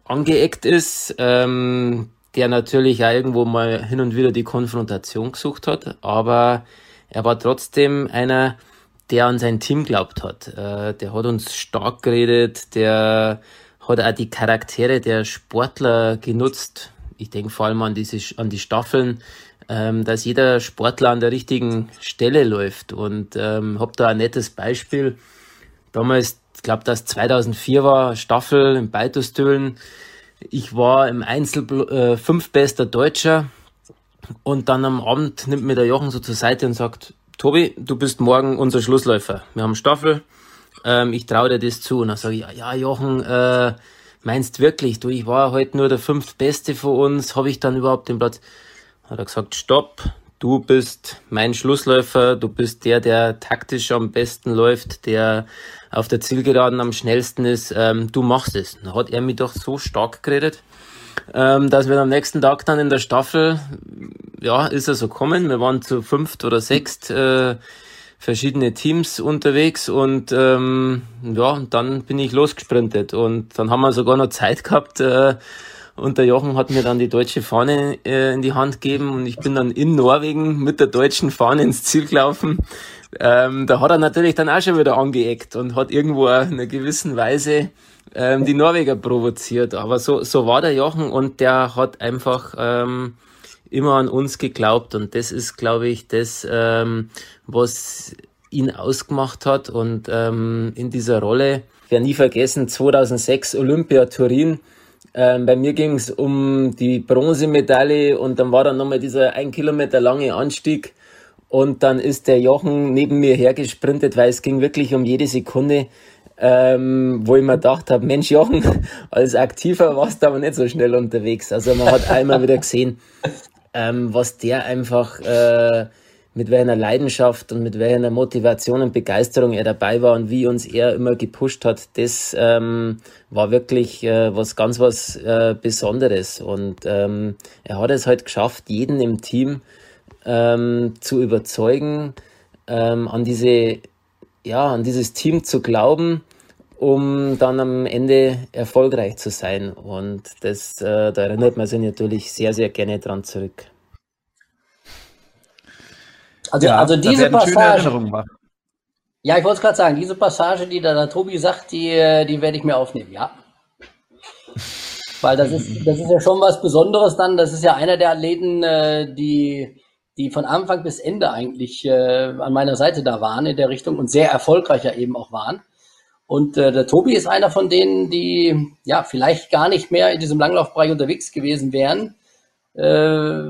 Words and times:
angeeckt 0.03 0.65
ist, 0.65 1.15
ähm, 1.17 2.09
der 2.35 2.47
natürlich 2.47 3.03
auch 3.03 3.11
irgendwo 3.11 3.45
mal 3.45 3.83
hin 3.83 3.99
und 4.01 4.15
wieder 4.15 4.31
die 4.31 4.43
Konfrontation 4.43 5.31
gesucht 5.31 5.67
hat, 5.67 5.97
aber 6.01 6.65
er 7.09 7.23
war 7.23 7.39
trotzdem 7.39 8.09
einer, 8.11 8.57
der 9.09 9.27
an 9.27 9.39
sein 9.39 9.59
Team 9.59 9.85
glaubt 9.85 10.23
hat. 10.23 10.47
Äh, 10.49 10.93
der 10.93 11.13
hat 11.13 11.25
uns 11.25 11.55
stark 11.55 12.01
geredet, 12.01 12.75
der 12.75 13.41
hat 13.87 13.99
auch 13.99 14.11
die 14.13 14.29
Charaktere 14.29 14.99
der 14.99 15.25
Sportler 15.25 16.17
genutzt. 16.17 16.91
Ich 17.17 17.29
denke 17.29 17.49
vor 17.49 17.67
allem 17.67 17.81
an 17.81 17.93
diese 17.93 18.19
an 18.37 18.49
die 18.49 18.59
Staffeln, 18.59 19.21
ähm, 19.69 20.03
dass 20.03 20.25
jeder 20.25 20.59
Sportler 20.59 21.11
an 21.11 21.19
der 21.19 21.31
richtigen 21.31 21.89
Stelle 21.99 22.43
läuft. 22.43 22.93
Und 22.93 23.35
ähm, 23.35 23.79
habe 23.79 23.93
da 23.95 24.07
ein 24.07 24.17
nettes 24.17 24.49
Beispiel. 24.49 25.17
Damals, 25.95 26.41
ich 26.53 26.61
glaube, 26.61 26.83
das 26.83 27.05
2004 27.05 27.81
war 27.85 28.17
Staffel 28.17 28.75
in 28.75 28.91
Beitostölen. 28.91 29.77
Ich 30.41 30.75
war 30.75 31.07
im 31.07 31.23
Einzel 31.23 31.63
äh, 31.89 32.17
fünftbester 32.17 32.85
Deutscher 32.85 33.45
und 34.43 34.67
dann 34.67 34.83
am 34.83 34.99
Abend 34.99 35.47
nimmt 35.47 35.63
mir 35.63 35.75
der 35.75 35.85
Jochen 35.85 36.11
so 36.11 36.19
zur 36.19 36.35
Seite 36.35 36.65
und 36.65 36.73
sagt, 36.73 37.13
Tobi, 37.37 37.73
du 37.77 37.95
bist 37.95 38.19
morgen 38.19 38.57
unser 38.57 38.81
Schlussläufer. 38.81 39.43
Wir 39.53 39.63
haben 39.63 39.75
Staffel, 39.75 40.21
ähm, 40.83 41.13
ich 41.13 41.27
traue 41.27 41.47
dir 41.47 41.59
das 41.59 41.79
zu. 41.79 41.99
Und 42.01 42.09
dann 42.09 42.17
sage 42.17 42.35
ich, 42.35 42.45
ja, 42.57 42.75
Jochen, 42.75 43.23
äh, 43.23 43.75
meinst 44.21 44.59
wirklich, 44.59 44.99
du, 44.99 45.07
ich 45.07 45.25
war 45.25 45.51
heute 45.51 45.77
nur 45.77 45.87
der 45.87 45.97
fünftbeste 45.99 46.75
von 46.75 46.99
uns, 46.99 47.37
habe 47.37 47.49
ich 47.49 47.61
dann 47.61 47.77
überhaupt 47.77 48.09
den 48.09 48.19
Platz? 48.19 48.41
Hat 49.05 49.17
er 49.17 49.23
gesagt, 49.23 49.55
stopp, 49.55 50.03
du 50.39 50.59
bist 50.59 51.21
mein 51.29 51.53
Schlussläufer, 51.53 52.35
du 52.35 52.49
bist 52.49 52.85
der, 52.85 52.99
der 52.99 53.39
taktisch 53.39 53.91
am 53.91 54.11
besten 54.11 54.53
läuft, 54.53 55.05
der 55.05 55.45
auf 55.91 56.07
der 56.07 56.19
Zielgeraden 56.19 56.81
am 56.81 56.91
schnellsten 56.91 57.45
ist, 57.45 57.73
ähm, 57.75 58.11
du 58.11 58.21
machst 58.21 58.55
es. 58.55 58.77
Dann 58.83 58.93
hat 58.93 59.09
er 59.09 59.21
mich 59.21 59.37
doch 59.37 59.53
so 59.53 59.77
stark 59.77 60.23
geredet, 60.23 60.61
ähm, 61.33 61.69
dass 61.69 61.87
wir 61.87 61.99
am 61.99 62.09
nächsten 62.09 62.41
Tag 62.41 62.65
dann 62.65 62.79
in 62.79 62.89
der 62.89 62.99
Staffel, 62.99 63.59
ja, 64.41 64.67
ist 64.67 64.87
er 64.87 64.95
so 64.95 65.07
kommen. 65.07 65.49
Wir 65.49 65.59
waren 65.59 65.81
zu 65.81 66.01
fünft 66.01 66.43
oder 66.43 66.59
sechst 66.59 67.09
äh, 67.11 67.55
verschiedene 68.19 68.73
Teams 68.73 69.19
unterwegs 69.19 69.87
und 69.87 70.31
ähm, 70.31 71.03
ja, 71.21 71.61
dann 71.69 72.03
bin 72.03 72.19
ich 72.19 72.31
losgesprintet 72.31 73.13
und 73.13 73.57
dann 73.57 73.69
haben 73.69 73.81
wir 73.81 73.93
sogar 73.93 74.17
noch 74.17 74.29
Zeit 74.29 74.63
gehabt. 74.63 74.99
Äh, 74.99 75.35
und 75.95 76.17
der 76.17 76.25
Jochen 76.25 76.57
hat 76.57 76.69
mir 76.69 76.83
dann 76.83 76.99
die 76.99 77.07
deutsche 77.07 77.41
Fahne 77.41 77.97
äh, 78.05 78.33
in 78.33 78.41
die 78.41 78.53
Hand 78.53 78.81
gegeben 78.81 79.11
und 79.11 79.25
ich 79.25 79.37
bin 79.37 79.55
dann 79.55 79.71
in 79.71 79.95
Norwegen 79.95 80.63
mit 80.63 80.79
der 80.79 80.87
deutschen 80.87 81.31
Fahne 81.31 81.63
ins 81.63 81.83
Ziel 81.83 82.05
gelaufen. 82.05 82.59
Ähm, 83.19 83.65
da 83.65 83.79
hat 83.79 83.91
er 83.91 83.97
natürlich 83.97 84.35
dann 84.35 84.49
auch 84.49 84.61
schon 84.61 84.77
wieder 84.77 84.97
angeeckt 84.97 85.55
und 85.55 85.75
hat 85.75 85.91
irgendwo 85.91 86.27
in 86.27 86.33
einer 86.33 86.65
gewissen 86.65 87.15
Weise 87.15 87.69
ähm, 88.13 88.45
die 88.45 88.53
Norweger 88.53 88.95
provoziert. 88.97 89.73
Aber 89.73 89.99
so, 89.99 90.23
so 90.23 90.45
war 90.45 90.61
der 90.61 90.73
Jochen 90.73 91.09
und 91.11 91.39
der 91.39 91.75
hat 91.77 92.01
einfach 92.01 92.55
ähm, 92.57 93.15
immer 93.69 93.95
an 93.95 94.09
uns 94.09 94.37
geglaubt 94.37 94.95
und 94.95 95.15
das 95.15 95.31
ist, 95.31 95.55
glaube 95.55 95.87
ich, 95.87 96.07
das, 96.07 96.45
ähm, 96.49 97.09
was 97.47 98.15
ihn 98.49 98.71
ausgemacht 98.71 99.45
hat 99.45 99.69
und 99.69 100.07
ähm, 100.09 100.73
in 100.75 100.89
dieser 100.89 101.19
Rolle. 101.19 101.63
Ich 101.85 101.91
werde 101.91 102.05
nie 102.05 102.13
vergessen, 102.13 102.67
2006 102.67 103.55
Olympia 103.55 104.05
Turin. 104.05 104.59
Ähm, 105.17 105.45
bei 105.45 105.55
mir 105.55 105.71
ging 105.71 105.93
es 105.93 106.11
um 106.11 106.75
die 106.75 106.99
Bronzemedaille 106.99 108.19
und 108.19 108.37
dann 108.37 108.51
war 108.51 108.65
dann 108.65 108.75
nochmal 108.75 108.99
dieser 108.99 109.31
ein 109.33 109.51
Kilometer 109.51 110.01
lange 110.01 110.33
Anstieg 110.33 110.93
und 111.47 111.83
dann 111.83 111.99
ist 111.99 112.27
der 112.27 112.41
Jochen 112.41 112.93
neben 112.93 113.21
mir 113.21 113.35
hergesprintet, 113.35 114.17
weil 114.17 114.27
es 114.27 114.41
ging 114.41 114.59
wirklich 114.59 114.93
um 114.93 115.05
jede 115.05 115.25
Sekunde, 115.25 115.87
ähm, 116.37 117.21
wo 117.23 117.37
ich 117.37 117.43
mir 117.43 117.53
gedacht 117.53 117.91
habe, 117.91 118.05
Mensch 118.05 118.29
Jochen, 118.29 118.61
als 119.09 119.35
Aktiver 119.35 119.95
warst 119.95 120.21
du 120.21 120.27
aber 120.27 120.39
nicht 120.39 120.55
so 120.55 120.67
schnell 120.67 120.93
unterwegs. 120.93 121.53
Also 121.53 121.75
man 121.75 121.91
hat 121.91 122.11
einmal 122.11 122.41
wieder 122.41 122.57
gesehen, 122.57 122.99
ähm, 123.73 124.13
was 124.13 124.35
der 124.37 124.65
einfach 124.65 125.21
äh, 125.21 125.85
mit 126.35 126.51
welcher 126.51 126.75
Leidenschaft 126.75 127.53
und 127.53 127.63
mit 127.63 127.79
welcher 127.79 128.09
Motivation 128.11 128.81
und 128.81 128.91
Begeisterung 128.91 129.53
er 129.53 129.63
dabei 129.63 130.01
war 130.01 130.13
und 130.13 130.29
wie 130.29 130.45
uns 130.45 130.65
er 130.65 130.93
immer 130.93 131.15
gepusht 131.15 131.63
hat, 131.63 131.87
das 131.93 132.35
ähm, 132.37 132.97
war 133.29 133.51
wirklich 133.51 134.03
äh, 134.03 134.35
was 134.35 134.57
ganz 134.57 134.79
was 134.79 135.15
äh, 135.15 135.55
Besonderes. 135.59 136.41
Und 136.41 136.81
ähm, 136.85 137.35
er 137.63 137.79
hat 137.79 137.89
es 137.89 138.05
halt 138.05 138.25
geschafft, 138.25 138.65
jeden 138.67 138.99
im 138.99 139.21
Team 139.21 139.61
ähm, 140.25 140.95
zu 140.99 141.21
überzeugen, 141.23 142.13
ähm, 142.67 143.07
an 143.07 143.23
diese, 143.23 143.77
ja, 144.43 144.67
an 144.67 144.83
dieses 144.83 145.13
Team 145.13 145.45
zu 145.45 145.61
glauben, 145.61 146.21
um 146.77 147.39
dann 147.39 147.61
am 147.61 147.85
Ende 147.85 148.39
erfolgreich 148.51 149.15
zu 149.15 149.29
sein. 149.29 149.71
Und 149.71 150.23
das, 150.41 150.81
äh, 150.81 151.13
da 151.13 151.21
erinnert 151.21 151.55
man 151.55 151.65
sich 151.65 151.79
natürlich 151.79 152.33
sehr, 152.33 152.53
sehr 152.53 152.67
gerne 152.67 152.99
dran 152.99 153.23
zurück. 153.23 153.67
Also, 156.63 156.69
also 156.69 156.95
da 156.95 157.09
diese 157.09 157.29
Passage, 157.29 158.23
ja, 159.27 159.39
ich 159.39 159.43
wollte 159.43 159.55
es 159.55 159.61
gerade 159.61 159.75
sagen, 159.75 159.95
diese 159.95 160.13
Passage, 160.13 160.67
die 160.67 160.79
da 160.79 160.93
der 160.93 161.09
Tobi 161.09 161.39
sagt, 161.39 161.71
die, 161.71 161.89
äh, 161.89 162.25
die 162.25 162.39
werde 162.41 162.57
ich 162.57 162.63
mir 162.63 162.77
aufnehmen, 162.77 163.11
ja. 163.11 163.31
Weil 165.21 165.35
das 165.35 165.51
ist, 165.51 165.87
das 165.87 165.97
ist 165.97 166.11
ja 166.11 166.19
schon 166.19 166.39
was 166.41 166.61
Besonderes 166.61 167.17
dann. 167.17 167.35
Das 167.35 167.51
ist 167.51 167.63
ja 167.63 167.73
einer 167.73 167.97
der 167.97 168.11
Athleten, 168.11 168.61
äh, 168.61 169.11
die, 169.15 169.81
die 170.17 170.29
von 170.29 170.45
Anfang 170.45 170.83
bis 170.83 170.99
Ende 170.99 171.31
eigentlich 171.31 171.83
äh, 171.85 172.35
an 172.39 172.53
meiner 172.53 172.75
Seite 172.75 173.01
da 173.01 173.19
waren 173.19 173.47
in 173.47 173.57
der 173.57 173.69
Richtung 173.69 173.97
und 173.97 174.11
sehr 174.11 174.29
erfolgreich 174.29 174.83
ja 174.83 174.93
eben 174.93 175.15
auch 175.15 175.31
waren. 175.31 175.63
Und 176.27 176.57
äh, 176.57 176.71
der 176.71 176.85
Tobi 176.85 177.15
ist 177.15 177.25
einer 177.25 177.49
von 177.49 177.67
denen, 177.67 178.11
die 178.11 178.75
ja 178.83 179.01
vielleicht 179.01 179.49
gar 179.49 179.69
nicht 179.69 179.89
mehr 179.89 180.11
in 180.11 180.19
diesem 180.19 180.37
Langlaufbereich 180.37 180.91
unterwegs 180.91 181.31
gewesen 181.31 181.73
wären. 181.73 182.13
Äh, 182.75 183.41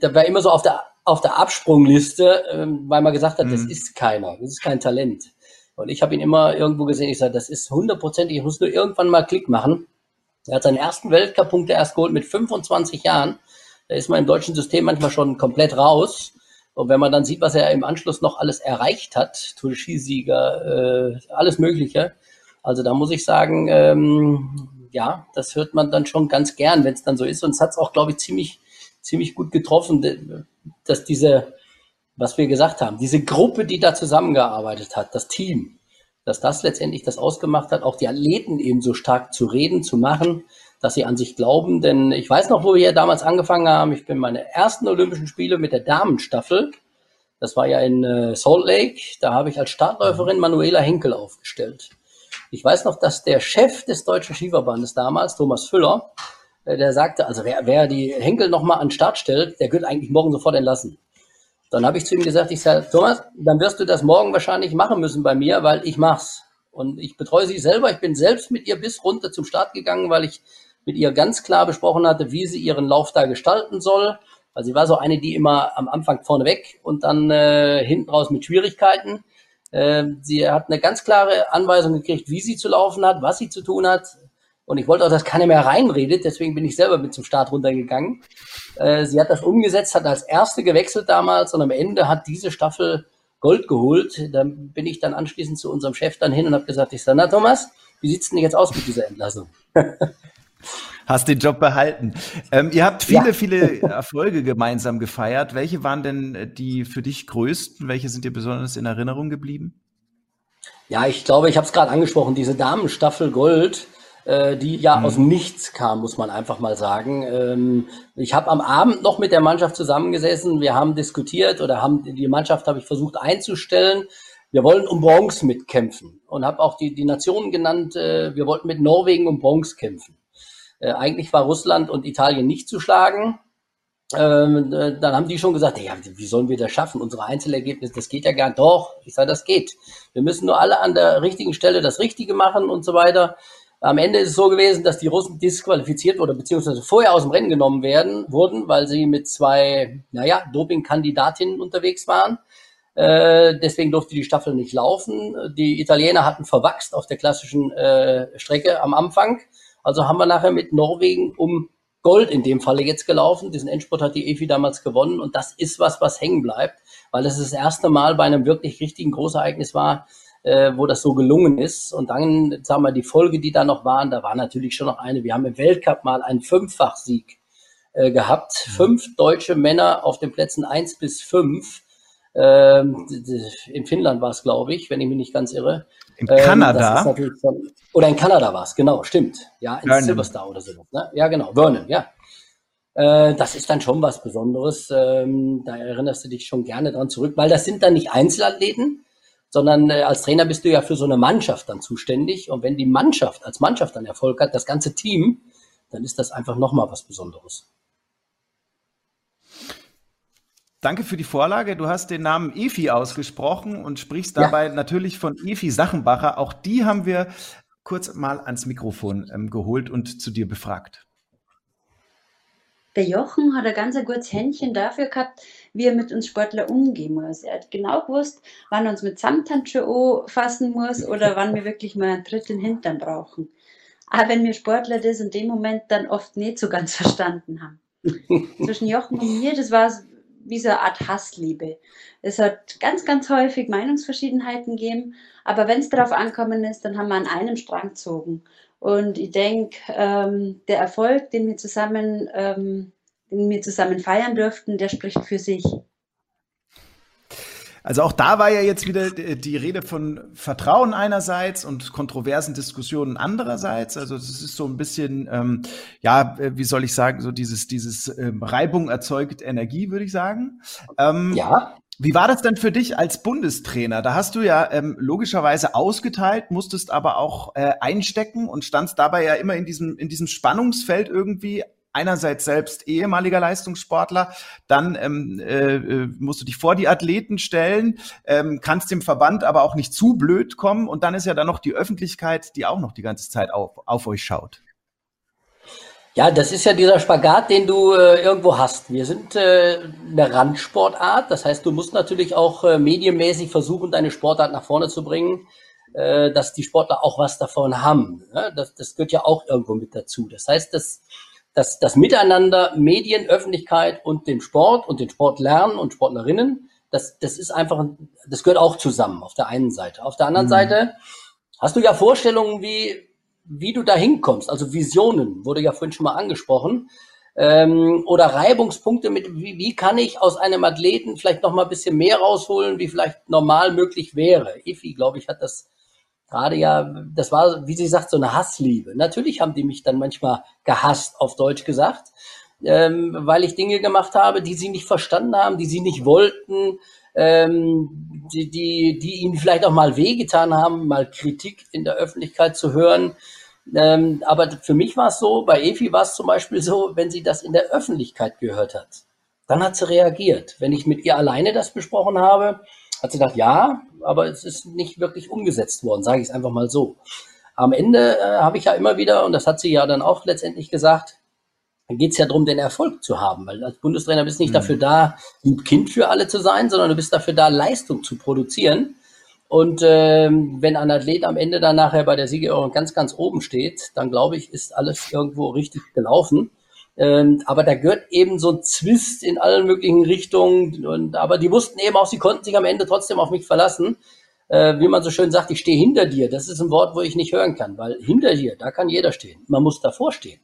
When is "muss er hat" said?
227.14-227.70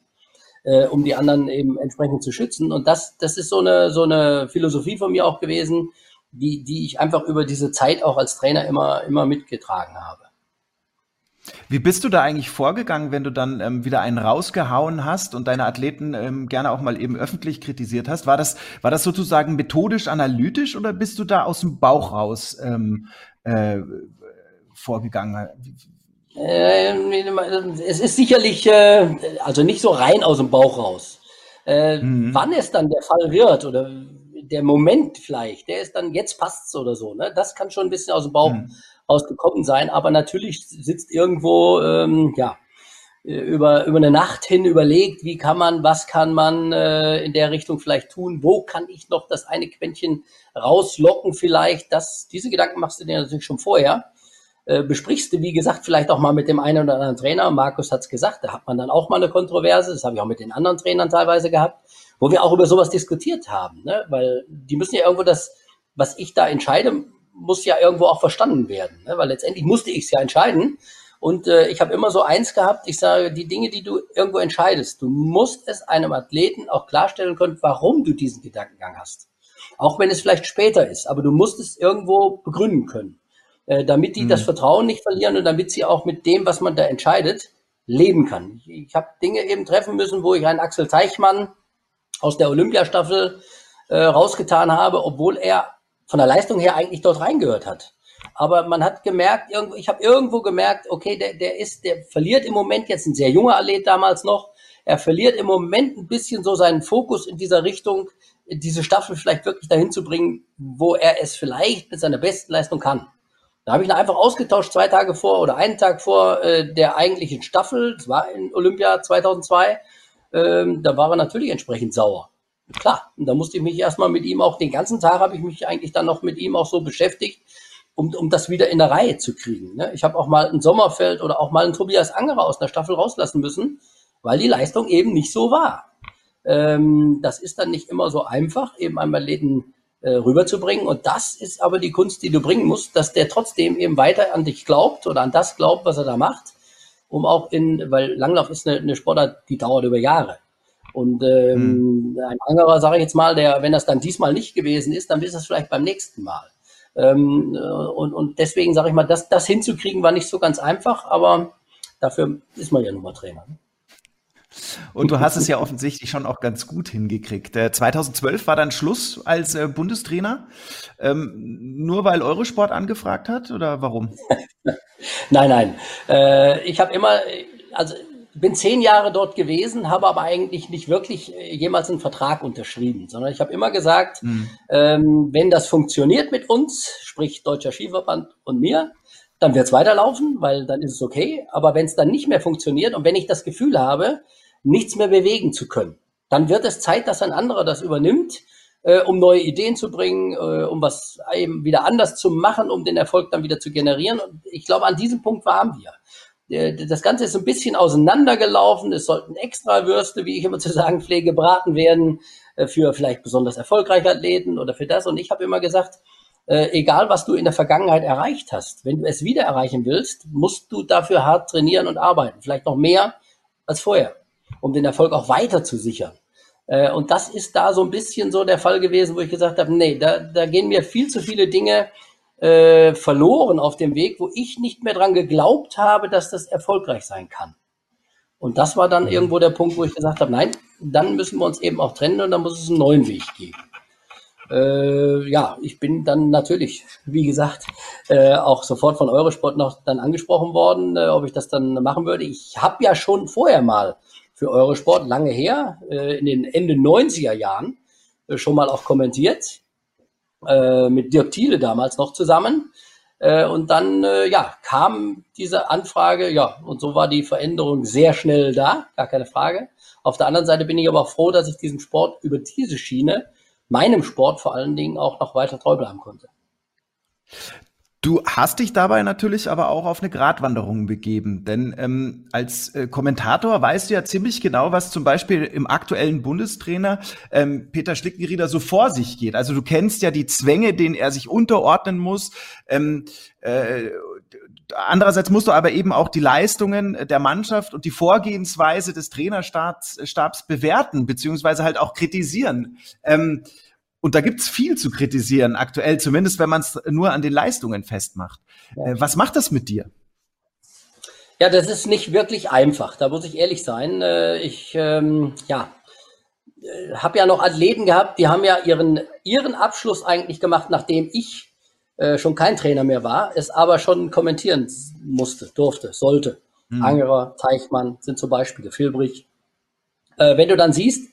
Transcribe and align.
äh, 0.64 0.86
um 0.86 1.04
die 1.04 1.14
anderen 1.14 1.48
eben 1.48 1.78
entsprechend 1.78 2.22
zu 2.22 2.32
schützen. 2.32 2.72
Und 2.72 2.86
das, 2.86 3.16
das 3.18 3.36
ist 3.38 3.48
so 3.48 3.60
eine, 3.60 3.90
so 3.90 4.02
eine 4.02 4.48
Philosophie 4.48 4.98
von 4.98 5.12
mir 5.12 5.26
auch 5.26 5.40
gewesen, 5.40 5.90
die, 6.30 6.62
die 6.64 6.84
ich 6.84 7.00
einfach 7.00 7.24
über 7.24 7.44
diese 7.44 7.70
Zeit 7.72 8.02
auch 8.02 8.18
als 8.18 8.38
Trainer 8.38 8.66
immer, 8.66 9.04
immer 9.04 9.24
mitgetragen 9.24 9.94
habe. 9.96 10.27
Wie 11.68 11.78
bist 11.78 12.04
du 12.04 12.08
da 12.08 12.22
eigentlich 12.22 12.50
vorgegangen, 12.50 13.12
wenn 13.12 13.24
du 13.24 13.30
dann 13.30 13.60
ähm, 13.60 13.84
wieder 13.84 14.00
einen 14.00 14.18
rausgehauen 14.18 15.04
hast 15.04 15.34
und 15.34 15.48
deine 15.48 15.64
Athleten 15.64 16.14
ähm, 16.14 16.48
gerne 16.48 16.70
auch 16.70 16.80
mal 16.80 17.00
eben 17.00 17.16
öffentlich 17.16 17.60
kritisiert 17.60 18.08
hast? 18.08 18.26
War 18.26 18.36
das, 18.36 18.56
war 18.82 18.90
das 18.90 19.02
sozusagen 19.02 19.56
methodisch 19.56 20.08
analytisch 20.08 20.76
oder 20.76 20.92
bist 20.92 21.18
du 21.18 21.24
da 21.24 21.44
aus 21.44 21.60
dem 21.60 21.78
Bauch 21.78 22.12
raus 22.12 22.56
ähm, 22.62 23.08
äh, 23.44 23.78
vorgegangen? 24.72 25.48
Äh, 26.36 26.94
es 27.86 28.00
ist 28.00 28.16
sicherlich, 28.16 28.66
äh, 28.66 29.08
also 29.44 29.62
nicht 29.62 29.80
so 29.80 29.90
rein 29.90 30.22
aus 30.22 30.38
dem 30.38 30.50
Bauch 30.50 30.78
raus. 30.78 31.20
Äh, 31.66 31.98
mhm. 31.98 32.32
Wann 32.32 32.52
es 32.52 32.70
dann 32.70 32.88
der 32.88 33.02
Fall 33.02 33.30
wird 33.30 33.64
oder 33.64 33.90
der 34.50 34.62
Moment 34.62 35.18
vielleicht, 35.18 35.68
der 35.68 35.82
ist 35.82 35.94
dann, 35.94 36.14
jetzt 36.14 36.38
passt's 36.38 36.74
oder 36.74 36.94
so, 36.94 37.14
ne? 37.14 37.32
Das 37.34 37.54
kann 37.54 37.70
schon 37.70 37.88
ein 37.88 37.90
bisschen 37.90 38.14
aus 38.14 38.24
dem 38.24 38.32
Bauch 38.32 38.52
mhm. 38.52 38.72
Rausgekommen 39.08 39.64
sein, 39.64 39.90
aber 39.90 40.10
natürlich 40.10 40.66
sitzt 40.68 41.12
irgendwo, 41.12 41.80
ähm, 41.80 42.34
ja, 42.36 42.56
über, 43.24 43.84
über 43.86 43.98
eine 43.98 44.10
Nacht 44.10 44.44
hin 44.44 44.64
überlegt, 44.64 45.22
wie 45.22 45.36
kann 45.36 45.58
man, 45.58 45.82
was 45.82 46.06
kann 46.06 46.32
man 46.32 46.72
äh, 46.72 47.22
in 47.24 47.32
der 47.32 47.50
Richtung 47.50 47.78
vielleicht 47.78 48.10
tun, 48.10 48.42
wo 48.42 48.62
kann 48.62 48.86
ich 48.88 49.10
noch 49.10 49.26
das 49.28 49.46
eine 49.46 49.68
Quäntchen 49.68 50.24
rauslocken 50.56 51.34
vielleicht, 51.34 51.92
das, 51.92 52.28
diese 52.28 52.48
Gedanken 52.48 52.80
machst 52.80 53.00
du 53.00 53.04
dir 53.04 53.20
natürlich 53.20 53.44
schon 53.44 53.58
vorher 53.58 54.12
äh, 54.68 54.82
besprichst 54.82 55.32
du, 55.32 55.40
wie 55.40 55.54
gesagt, 55.54 55.86
vielleicht 55.86 56.10
auch 56.10 56.18
mal 56.18 56.34
mit 56.34 56.46
dem 56.46 56.60
einen 56.60 56.84
oder 56.84 56.94
anderen 56.94 57.16
Trainer. 57.16 57.50
Markus 57.50 57.90
hat 57.90 58.00
es 58.00 58.08
gesagt, 58.10 58.44
da 58.44 58.52
hat 58.52 58.66
man 58.66 58.76
dann 58.76 58.90
auch 58.90 59.08
mal 59.08 59.16
eine 59.16 59.30
Kontroverse. 59.30 59.92
Das 59.92 60.04
habe 60.04 60.14
ich 60.14 60.20
auch 60.20 60.26
mit 60.26 60.40
den 60.40 60.52
anderen 60.52 60.76
Trainern 60.76 61.08
teilweise 61.08 61.50
gehabt, 61.50 61.88
wo 62.20 62.30
wir 62.30 62.42
auch 62.42 62.52
über 62.52 62.66
sowas 62.66 62.90
diskutiert 62.90 63.48
haben. 63.48 63.82
Ne? 63.84 64.04
Weil 64.10 64.44
die 64.46 64.76
müssen 64.76 64.96
ja 64.96 65.04
irgendwo 65.04 65.22
das, 65.22 65.54
was 65.94 66.18
ich 66.18 66.34
da 66.34 66.46
entscheide, 66.46 67.04
muss 67.38 67.64
ja 67.64 67.76
irgendwo 67.80 68.06
auch 68.06 68.20
verstanden 68.20 68.68
werden. 68.68 69.02
Ne? 69.06 69.16
Weil 69.16 69.28
letztendlich 69.28 69.64
musste 69.64 69.90
ich 69.90 70.04
es 70.04 70.10
ja 70.10 70.20
entscheiden. 70.20 70.78
Und 71.20 71.48
äh, 71.48 71.68
ich 71.68 71.80
habe 71.80 71.92
immer 71.92 72.10
so 72.10 72.22
eins 72.22 72.54
gehabt, 72.54 72.86
ich 72.86 72.98
sage, 72.98 73.32
die 73.32 73.48
Dinge, 73.48 73.70
die 73.70 73.82
du 73.82 74.00
irgendwo 74.14 74.38
entscheidest, 74.38 75.02
du 75.02 75.08
musst 75.08 75.68
es 75.68 75.82
einem 75.82 76.12
Athleten 76.12 76.68
auch 76.68 76.86
klarstellen 76.86 77.36
können, 77.36 77.58
warum 77.60 78.04
du 78.04 78.12
diesen 78.12 78.42
Gedankengang 78.42 78.96
hast. 78.98 79.28
Auch 79.78 79.98
wenn 79.98 80.10
es 80.10 80.20
vielleicht 80.20 80.46
später 80.46 80.88
ist, 80.88 81.06
aber 81.06 81.22
du 81.22 81.32
musst 81.32 81.58
es 81.58 81.76
irgendwo 81.76 82.38
begründen 82.38 82.86
können. 82.86 83.20
Äh, 83.66 83.84
damit 83.84 84.16
die 84.16 84.22
mhm. 84.22 84.28
das 84.28 84.42
Vertrauen 84.42 84.86
nicht 84.86 85.02
verlieren 85.02 85.36
und 85.36 85.44
damit 85.44 85.70
sie 85.70 85.84
auch 85.84 86.06
mit 86.06 86.24
dem, 86.24 86.46
was 86.46 86.62
man 86.62 86.74
da 86.74 86.84
entscheidet, 86.84 87.50
leben 87.84 88.26
kann. 88.26 88.62
Ich, 88.64 88.86
ich 88.86 88.94
habe 88.94 89.08
Dinge 89.22 89.42
eben 89.42 89.66
treffen 89.66 89.96
müssen, 89.96 90.22
wo 90.22 90.34
ich 90.34 90.46
einen 90.46 90.58
Axel 90.58 90.86
Teichmann 90.86 91.52
aus 92.20 92.38
der 92.38 92.48
Olympiastaffel 92.48 93.42
äh, 93.88 94.04
rausgetan 94.04 94.72
habe, 94.72 95.04
obwohl 95.04 95.36
er 95.36 95.68
von 96.08 96.18
der 96.18 96.26
Leistung 96.26 96.58
her 96.58 96.74
eigentlich 96.74 97.02
dort 97.02 97.20
reingehört 97.20 97.66
hat. 97.66 97.94
Aber 98.34 98.66
man 98.66 98.82
hat 98.82 99.04
gemerkt, 99.04 99.52
ich 99.76 99.88
habe 99.88 100.02
irgendwo 100.02 100.42
gemerkt, 100.42 100.86
okay, 100.90 101.16
der, 101.16 101.34
der 101.34 101.60
ist, 101.60 101.84
der 101.84 102.02
verliert 102.02 102.44
im 102.44 102.54
Moment 102.54 102.88
jetzt 102.88 103.06
ein 103.06 103.14
sehr 103.14 103.30
junger 103.30 103.56
Athlet 103.56 103.86
damals 103.86 104.24
noch. 104.24 104.50
Er 104.84 104.98
verliert 104.98 105.36
im 105.36 105.46
Moment 105.46 105.96
ein 105.98 106.08
bisschen 106.08 106.42
so 106.42 106.54
seinen 106.54 106.82
Fokus 106.82 107.26
in 107.26 107.36
dieser 107.36 107.62
Richtung, 107.62 108.08
diese 108.46 108.82
Staffel 108.82 109.16
vielleicht 109.16 109.44
wirklich 109.44 109.68
dahin 109.68 109.92
zu 109.92 110.02
bringen, 110.02 110.46
wo 110.56 110.94
er 110.94 111.22
es 111.22 111.36
vielleicht 111.36 111.90
mit 111.90 112.00
seiner 112.00 112.18
besten 112.18 112.52
Leistung 112.52 112.80
kann. 112.80 113.06
Da 113.66 113.74
habe 113.74 113.82
ich 113.82 113.90
ihn 113.90 113.94
einfach 113.94 114.16
ausgetauscht, 114.16 114.72
zwei 114.72 114.88
Tage 114.88 115.14
vor 115.14 115.40
oder 115.40 115.56
einen 115.56 115.76
Tag 115.76 116.00
vor 116.00 116.42
äh, 116.42 116.72
der 116.72 116.96
eigentlichen 116.96 117.42
Staffel. 117.42 117.96
Das 117.98 118.08
war 118.08 118.30
in 118.32 118.50
Olympia 118.54 119.02
2002. 119.02 119.78
Ähm, 120.32 120.82
da 120.82 120.96
war 120.96 121.10
er 121.10 121.16
natürlich 121.16 121.50
entsprechend 121.50 121.92
sauer. 121.92 122.30
Klar, 122.72 123.12
und 123.16 123.26
da 123.26 123.34
musste 123.34 123.56
ich 123.56 123.62
mich 123.62 123.78
erstmal 123.78 124.10
mit 124.10 124.24
ihm 124.24 124.42
auch, 124.42 124.58
den 124.58 124.70
ganzen 124.70 125.00
Tag 125.00 125.20
habe 125.20 125.34
ich 125.34 125.42
mich 125.42 125.66
eigentlich 125.66 125.92
dann 125.92 126.06
noch 126.06 126.22
mit 126.22 126.36
ihm 126.36 126.54
auch 126.54 126.66
so 126.66 126.82
beschäftigt, 126.82 127.40
um, 127.94 128.14
um 128.14 128.28
das 128.30 128.50
wieder 128.50 128.68
in 128.68 128.78
der 128.78 128.90
Reihe 128.90 129.16
zu 129.16 129.34
kriegen. 129.34 129.74
Ne? 129.76 129.90
Ich 129.94 130.04
habe 130.04 130.18
auch 130.18 130.26
mal 130.26 130.50
ein 130.50 130.60
Sommerfeld 130.60 131.22
oder 131.22 131.40
auch 131.40 131.50
mal 131.50 131.64
einen 131.64 131.72
Tobias 131.72 132.10
Angerer 132.10 132.46
aus 132.46 132.58
der 132.58 132.68
Staffel 132.68 132.94
rauslassen 132.94 133.40
müssen, 133.40 133.80
weil 134.22 134.38
die 134.38 134.48
Leistung 134.48 134.88
eben 134.88 135.12
nicht 135.12 135.32
so 135.32 135.50
war. 135.50 135.86
Ähm, 136.44 137.20
das 137.22 137.40
ist 137.40 137.58
dann 137.58 137.70
nicht 137.70 137.88
immer 137.88 138.10
so 138.10 138.24
einfach, 138.24 138.78
eben 138.78 138.98
einmal 138.98 139.22
Läden 139.22 139.74
äh, 140.00 140.10
rüberzubringen. 140.10 140.86
Und 140.86 141.06
das 141.06 141.34
ist 141.36 141.62
aber 141.62 141.78
die 141.78 141.90
Kunst, 141.90 142.22
die 142.22 142.30
du 142.30 142.40
bringen 142.40 142.66
musst, 142.66 142.94
dass 142.94 143.12
der 143.12 143.28
trotzdem 143.28 143.78
eben 143.78 143.96
weiter 143.96 144.34
an 144.34 144.44
dich 144.44 144.64
glaubt 144.64 145.06
oder 145.06 145.22
an 145.22 145.32
das 145.32 145.56
glaubt, 145.56 145.84
was 145.84 145.98
er 145.98 146.04
da 146.04 146.16
macht, 146.16 146.52
um 147.08 147.26
auch 147.26 147.50
in, 147.50 147.90
weil 147.90 148.14
Langlauf 148.14 148.50
ist 148.50 148.68
eine, 148.68 148.78
eine 148.78 148.94
Sportart, 148.94 149.48
die 149.48 149.58
dauert 149.58 149.84
über 149.84 149.98
Jahre. 149.98 150.38
Und 150.92 151.22
ähm, 151.22 152.12
mhm. 152.12 152.18
ein 152.18 152.38
anderer, 152.46 152.80
sage 152.80 152.96
ich 152.96 153.02
jetzt 153.02 153.14
mal, 153.14 153.34
der, 153.34 153.62
wenn 153.62 153.72
das 153.72 153.86
dann 153.86 154.00
diesmal 154.00 154.32
nicht 154.32 154.54
gewesen 154.54 154.92
ist, 154.92 155.10
dann 155.10 155.22
ist 155.22 155.34
das 155.34 155.46
vielleicht 155.46 155.70
beim 155.70 155.84
nächsten 155.84 156.22
Mal. 156.22 156.46
Ähm, 156.96 157.54
äh, 157.54 157.58
und, 157.58 158.12
und 158.12 158.38
deswegen 158.38 158.74
sage 158.74 158.88
ich 158.88 158.94
mal, 158.94 159.04
das, 159.04 159.28
das 159.28 159.46
hinzukriegen 159.46 160.02
war 160.02 160.12
nicht 160.12 160.28
so 160.28 160.38
ganz 160.38 160.58
einfach, 160.58 161.04
aber 161.06 161.52
dafür 162.00 162.38
ist 162.56 162.72
man 162.72 162.84
ja 162.84 162.92
nun 162.92 163.02
mal 163.02 163.12
Trainer. 163.12 163.44
Ne? 163.48 163.56
Und 164.94 165.10
du 165.10 165.20
hast 165.20 165.36
es 165.36 165.46
ja 165.48 165.58
offensichtlich 165.58 166.10
schon 166.10 166.26
auch 166.26 166.40
ganz 166.40 166.66
gut 166.66 166.88
hingekriegt. 166.88 167.54
Äh, 167.56 167.70
2012 167.70 168.46
war 168.46 168.56
dann 168.56 168.70
Schluss 168.70 169.24
als 169.24 169.54
äh, 169.54 169.68
Bundestrainer. 169.68 170.48
Ähm, 170.98 171.76
nur 171.76 172.04
weil 172.04 172.22
Eurosport 172.22 172.72
angefragt 172.72 173.28
hat 173.28 173.50
oder 173.50 173.82
warum? 173.82 174.16
Nein, 175.30 175.48
nein. 175.48 175.74
Äh, 176.08 176.64
ich 176.64 176.80
habe 176.80 176.92
immer, 176.92 177.20
also 177.72 177.94
bin 178.40 178.54
zehn 178.54 178.80
Jahre 178.82 179.12
dort 179.12 179.36
gewesen, 179.36 179.90
habe 179.90 180.06
aber 180.06 180.22
eigentlich 180.22 180.68
nicht 180.68 180.88
wirklich 180.88 181.34
äh, 181.34 181.54
jemals 181.54 181.88
einen 181.90 182.00
Vertrag 182.00 182.42
unterschrieben, 182.42 183.08
sondern 183.08 183.32
ich 183.32 183.40
habe 183.40 183.52
immer 183.52 183.70
gesagt, 183.70 184.22
Mhm. 184.22 184.48
ähm, 184.68 185.28
wenn 185.32 185.50
das 185.50 185.68
funktioniert 185.68 186.32
mit 186.32 186.48
uns, 186.48 186.90
sprich 187.02 187.42
Deutscher 187.42 187.72
Skiverband 187.72 188.28
und 188.44 188.60
mir, 188.60 188.92
dann 189.38 189.54
wird 189.54 189.66
es 189.66 189.72
weiterlaufen, 189.72 190.36
weil 190.40 190.66
dann 190.66 190.82
ist 190.82 190.94
es 190.94 191.02
okay. 191.02 191.46
Aber 191.52 191.74
wenn 191.74 191.86
es 191.86 191.94
dann 191.94 192.08
nicht 192.10 192.28
mehr 192.28 192.40
funktioniert 192.40 192.94
und 192.94 193.04
wenn 193.04 193.14
ich 193.14 193.26
das 193.26 193.44
Gefühl 193.44 193.78
habe, 193.78 194.20
nichts 194.64 194.96
mehr 194.96 195.08
bewegen 195.08 195.52
zu 195.52 195.68
können, 195.68 195.96
dann 196.28 196.48
wird 196.48 196.64
es 196.64 196.80
Zeit, 196.80 197.06
dass 197.08 197.22
ein 197.22 197.32
anderer 197.32 197.64
das 197.64 197.80
übernimmt, 197.80 198.40
äh, 198.82 199.00
um 199.00 199.18
neue 199.18 199.40
Ideen 199.40 199.76
zu 199.76 199.90
bringen, 199.90 200.34
äh, 200.34 200.64
um 200.64 200.82
was 200.82 201.18
eben 201.34 201.64
wieder 201.64 201.84
anders 201.84 202.16
zu 202.16 202.30
machen, 202.30 202.70
um 202.70 202.84
den 202.84 202.96
Erfolg 202.96 203.30
dann 203.30 203.42
wieder 203.42 203.58
zu 203.58 203.70
generieren. 203.70 204.18
Und 204.18 204.40
ich 204.44 204.66
glaube, 204.66 204.86
an 204.86 204.96
diesem 204.96 205.22
Punkt 205.22 205.46
waren 205.46 205.76
wir. 205.80 205.92
Äh, 206.48 206.86
Das 206.86 207.02
Ganze 207.02 207.24
ist 207.24 207.36
ein 207.36 207.44
bisschen 207.44 207.76
auseinandergelaufen. 207.76 208.92
Es 208.92 209.06
sollten 209.06 209.36
extra 209.36 209.86
Würste, 209.86 210.24
wie 210.24 210.38
ich 210.38 210.44
immer 210.44 210.58
zu 210.58 210.70
sagen 210.70 211.00
pflege, 211.00 211.30
gebraten 211.30 211.74
werden 211.74 212.20
äh, 212.56 212.66
für 212.66 212.92
vielleicht 212.92 213.22
besonders 213.22 213.56
erfolgreiche 213.56 214.10
Athleten 214.10 214.58
oder 214.58 214.74
für 214.74 214.86
das. 214.86 215.06
Und 215.06 215.18
ich 215.18 215.30
habe 215.30 215.44
immer 215.44 215.60
gesagt, 215.60 215.98
äh, 216.46 216.70
egal 216.72 217.08
was 217.08 217.26
du 217.26 217.34
in 217.34 217.44
der 217.44 217.52
Vergangenheit 217.52 218.02
erreicht 218.02 218.52
hast, 218.52 218.84
wenn 218.84 219.02
du 219.02 219.08
es 219.08 219.22
wieder 219.22 219.42
erreichen 219.42 219.84
willst, 219.84 220.26
musst 220.32 220.72
du 220.72 220.82
dafür 220.82 221.24
hart 221.26 221.50
trainieren 221.50 221.86
und 221.86 221.98
arbeiten. 221.98 222.40
Vielleicht 222.40 222.66
noch 222.66 222.76
mehr 222.76 223.14
als 223.66 223.80
vorher, 223.80 224.16
um 224.60 224.72
den 224.72 224.84
Erfolg 224.86 225.12
auch 225.12 225.28
weiter 225.28 225.62
zu 225.62 225.76
sichern. 225.76 226.12
Und 226.94 227.10
das 227.10 227.30
ist 227.30 227.56
da 227.56 227.72
so 227.72 227.82
ein 227.82 227.90
bisschen 227.90 228.30
so 228.30 228.44
der 228.44 228.58
Fall 228.58 228.78
gewesen, 228.80 229.16
wo 229.16 229.20
ich 229.20 229.30
gesagt 229.30 229.58
habe, 229.58 229.72
nee, 229.72 229.98
da, 229.98 230.18
da 230.18 230.44
gehen 230.44 230.68
mir 230.68 230.82
viel 230.82 231.08
zu 231.08 231.20
viele 231.20 231.48
Dinge 231.48 231.88
äh, 232.38 232.94
verloren 232.94 233.58
auf 233.58 233.76
dem 233.76 233.94
Weg, 233.94 234.20
wo 234.20 234.30
ich 234.34 234.58
nicht 234.58 234.84
mehr 234.84 234.94
dran 234.94 235.14
geglaubt 235.14 235.78
habe, 235.78 236.08
dass 236.08 236.30
das 236.30 236.46
erfolgreich 236.46 237.04
sein 237.04 237.28
kann. 237.28 237.54
Und 238.38 238.58
das 238.58 238.76
war 238.76 238.88
dann 238.88 239.08
irgendwo 239.08 239.38
der 239.38 239.50
Punkt, 239.50 239.76
wo 239.76 239.84
ich 239.84 239.94
gesagt 239.94 240.20
habe, 240.20 240.30
nein, 240.30 240.52
dann 240.80 241.16
müssen 241.16 241.38
wir 241.38 241.46
uns 241.46 241.60
eben 241.60 241.80
auch 241.80 241.94
trennen 241.94 242.20
und 242.20 242.30
dann 242.30 242.42
muss 242.42 242.60
es 242.62 242.68
einen 242.68 242.78
neuen 242.78 243.08
Weg 243.08 243.24
geben. 243.36 243.58
Äh, 244.50 245.28
ja, 245.28 245.58
ich 245.60 245.78
bin 245.78 246.04
dann 246.04 246.30
natürlich, 246.30 246.84
wie 247.04 247.26
gesagt, 247.26 247.66
äh, 248.08 248.34
auch 248.34 248.62
sofort 248.62 248.96
von 248.96 249.10
Eurosport 249.10 249.56
noch 249.56 249.84
dann 249.84 249.98
angesprochen 249.98 250.54
worden, 250.54 250.96
äh, 250.96 251.08
ob 251.08 251.24
ich 251.24 251.32
das 251.32 251.48
dann 251.48 251.74
machen 251.82 252.06
würde. 252.06 252.24
Ich 252.24 252.56
habe 252.56 252.82
ja 252.82 252.94
schon 252.94 253.28
vorher 253.28 253.60
mal 253.60 253.96
für 254.32 254.50
Eurosport 254.50 255.06
lange 255.06 255.30
her, 255.30 255.78
äh, 255.90 256.18
in 256.18 256.26
den 256.26 256.44
Ende 256.44 256.74
90er 256.74 257.32
Jahren, 257.32 257.78
äh, 258.28 258.38
schon 258.38 258.54
mal 258.54 258.68
auch 258.68 258.84
kommentiert, 258.84 259.60
äh, 260.46 260.88
mit 260.88 261.12
Dirk 261.12 261.30
Thiele 261.30 261.58
damals 261.58 261.98
noch 261.98 262.12
zusammen. 262.12 262.72
Äh, 263.18 263.46
und 263.46 263.68
dann, 263.70 264.04
äh, 264.04 264.26
ja, 264.26 264.54
kam 264.62 265.24
diese 265.36 265.70
Anfrage, 265.70 266.30
ja, 266.30 266.58
und 266.64 266.80
so 266.80 266.94
war 266.94 267.08
die 267.08 267.24
Veränderung 267.24 267.84
sehr 267.84 268.12
schnell 268.12 268.54
da, 268.54 268.86
gar 268.96 269.08
keine 269.08 269.26
Frage. 269.26 269.68
Auf 270.04 270.16
der 270.16 270.28
anderen 270.28 270.46
Seite 270.46 270.64
bin 270.64 270.78
ich 270.78 270.88
aber 270.88 271.00
auch 271.00 271.10
froh, 271.10 271.32
dass 271.32 271.48
ich 271.48 271.56
diesem 271.56 271.80
Sport 271.80 272.22
über 272.22 272.38
diese 272.38 272.78
Schiene, 272.78 273.26
meinem 273.68 274.02
Sport 274.02 274.40
vor 274.40 274.54
allen 274.54 274.76
Dingen, 274.76 274.98
auch 274.98 275.18
noch 275.20 275.34
weiter 275.34 275.58
treu 275.58 275.76
bleiben 275.76 275.98
konnte. 275.98 276.28
Du 278.00 278.22
hast 278.24 278.60
dich 278.60 278.72
dabei 278.72 279.02
natürlich 279.02 279.50
aber 279.50 279.70
auch 279.70 279.84
auf 279.84 280.00
eine 280.00 280.08
Gratwanderung 280.08 280.86
begeben, 280.86 281.44
denn 281.44 281.74
ähm, 281.76 282.28
als 282.30 282.72
äh, 282.76 282.86
Kommentator 282.86 283.60
weißt 283.60 283.90
du 283.90 283.94
ja 283.94 284.04
ziemlich 284.04 284.40
genau, 284.40 284.70
was 284.70 284.92
zum 284.92 285.02
Beispiel 285.02 285.42
im 285.42 285.66
aktuellen 285.66 286.22
Bundestrainer 286.22 287.00
ähm, 287.32 287.72
Peter 287.72 287.96
Schlickenrieder 287.96 288.46
so 288.46 288.60
vor 288.60 288.92
sich 288.92 289.18
geht. 289.18 289.34
Also 289.34 289.52
du 289.52 289.62
kennst 289.62 290.02
ja 290.02 290.12
die 290.12 290.26
Zwänge, 290.26 290.74
denen 290.74 290.94
er 290.94 291.10
sich 291.10 291.28
unterordnen 291.28 291.98
muss. 291.98 292.30
Ähm, 292.68 293.06
äh, 293.40 293.90
andererseits 294.76 295.30
musst 295.30 295.48
du 295.48 295.52
aber 295.52 295.72
eben 295.72 295.92
auch 295.92 296.08
die 296.08 296.20
Leistungen 296.20 296.96
der 297.08 297.18
Mannschaft 297.18 297.74
und 297.74 297.84
die 297.84 297.90
Vorgehensweise 297.90 298.92
des 298.92 299.10
Trainerstabs 299.10 299.98
Stabs 300.04 300.46
bewerten 300.46 301.04
beziehungsweise 301.04 301.64
halt 301.64 301.78
auch 301.78 301.94
kritisieren. 301.94 302.78
Ähm, 303.02 303.42
und 304.00 304.14
da 304.14 304.20
gibt's 304.20 304.48
viel 304.48 304.76
zu 304.76 304.90
kritisieren, 304.90 305.56
aktuell, 305.56 305.98
zumindest 305.98 306.38
wenn 306.38 306.48
man 306.48 306.60
es 306.60 306.78
nur 306.86 307.12
an 307.12 307.22
den 307.22 307.32
Leistungen 307.32 307.84
festmacht. 307.84 308.40
Äh, 308.76 308.94
was 308.98 309.16
macht 309.16 309.36
das 309.36 309.50
mit 309.50 309.68
dir? 309.68 309.90
Ja, 311.40 311.50
das 311.50 311.68
ist 311.68 311.86
nicht 311.86 312.12
wirklich 312.12 312.50
einfach, 312.50 312.96
da 312.96 313.08
muss 313.08 313.24
ich 313.24 313.36
ehrlich 313.36 313.62
sein. 313.62 314.02
Äh, 314.02 314.38
Ich, 314.38 314.74
ähm, 314.74 315.34
ja, 315.46 315.72
habe 316.94 317.18
ja 317.18 317.26
noch 317.26 317.40
Athleten 317.40 317.86
gehabt, 317.86 318.18
die 318.18 318.26
haben 318.28 318.44
ja 318.44 318.58
ihren, 318.64 319.00
ihren 319.22 319.54
Abschluss 319.54 320.04
eigentlich 320.04 320.40
gemacht, 320.40 320.70
nachdem 320.70 321.08
ich 321.12 321.54
äh, 321.96 322.18
schon 322.18 322.34
kein 322.34 322.56
Trainer 322.56 322.84
mehr 322.84 323.04
war, 323.04 323.32
es 323.36 323.50
aber 323.50 323.78
schon 323.78 324.10
kommentieren 324.10 324.68
musste, 325.04 325.50
durfte, 325.54 325.92
sollte. 325.92 326.40
Mhm. 326.68 326.82
Angerer, 326.82 327.36
Teichmann 327.36 327.98
sind 328.00 328.18
so 328.18 328.28
Beispiele, 328.28 328.70
Filbrich. 328.70 329.26
Äh, 330.16 330.36
wenn 330.36 330.48
du 330.48 330.56
dann 330.56 330.72
siehst, 330.72 331.12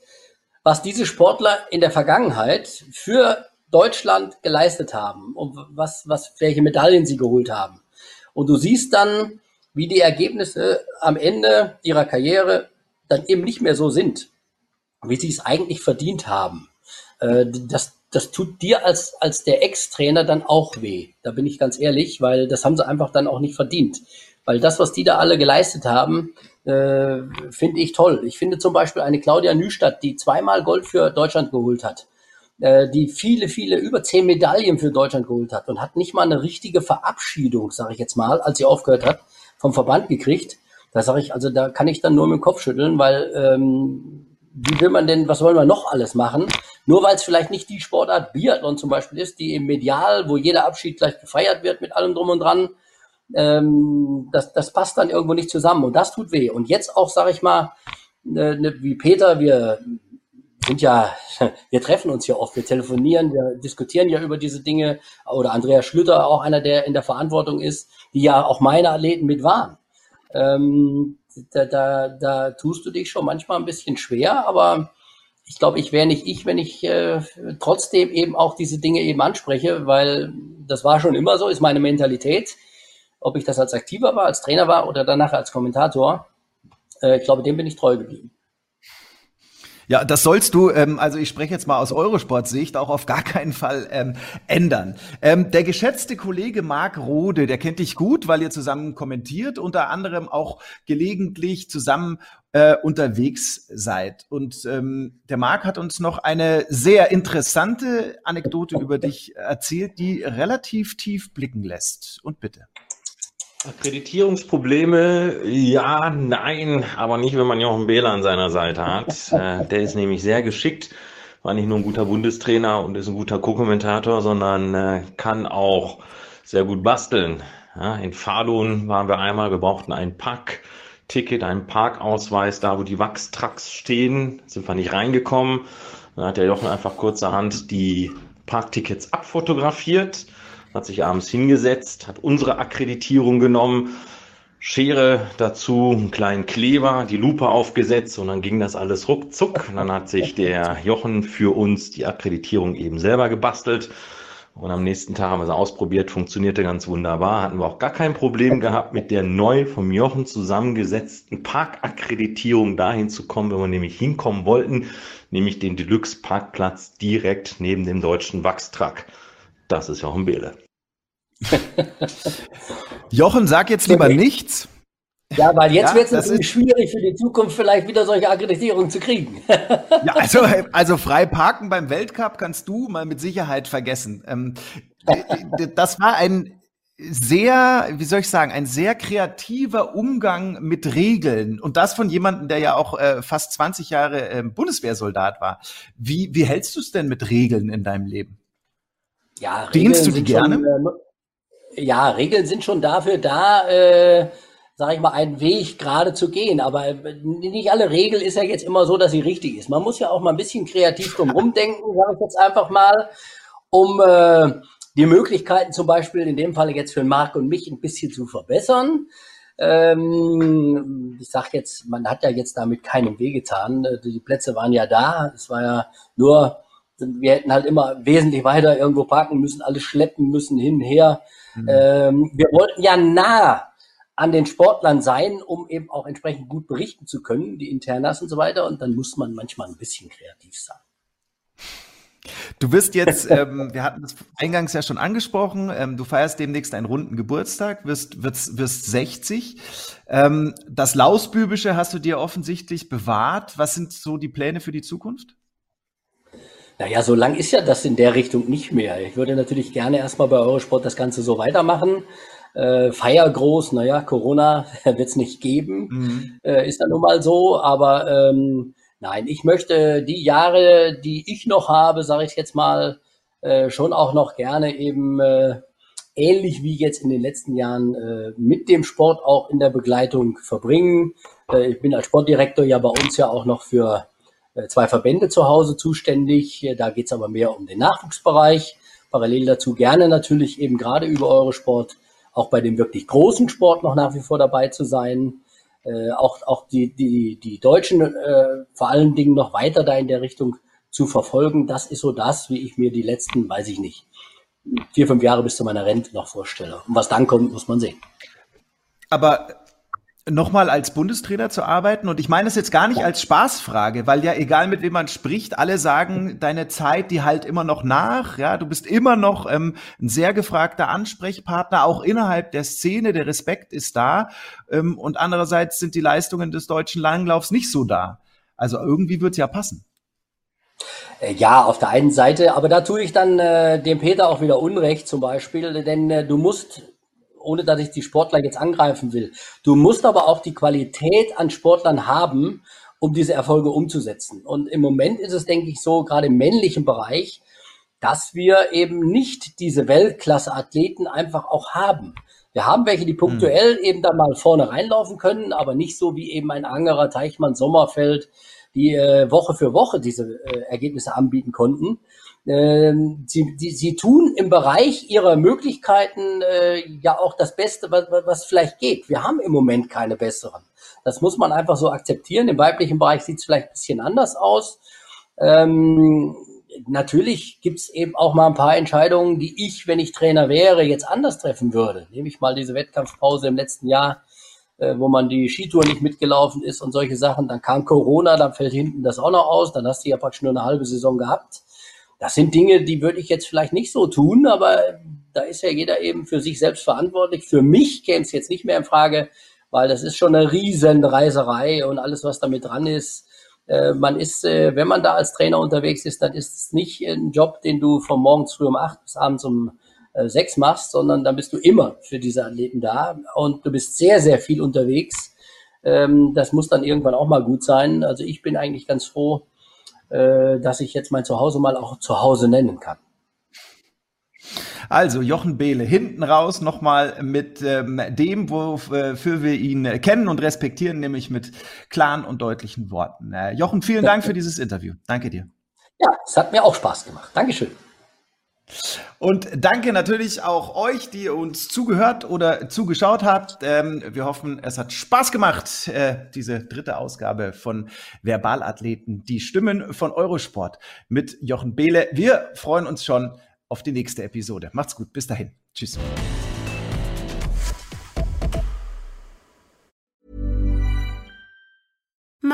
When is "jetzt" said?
37.99-38.15, 56.69-56.95, 91.51-91.65, 173.69-173.87, 175.73-175.89, 208.43-208.63, 212.21-212.39, 216.75-216.93, 221.53-221.87, 222.29-222.57, 242.95-243.29, 272.35-272.55, 276.75-277.01, 312.55-312.71, 338.43-338.57, 380.83-381.07, 393.29-393.45, 398.31-398.49, 420.93-421.11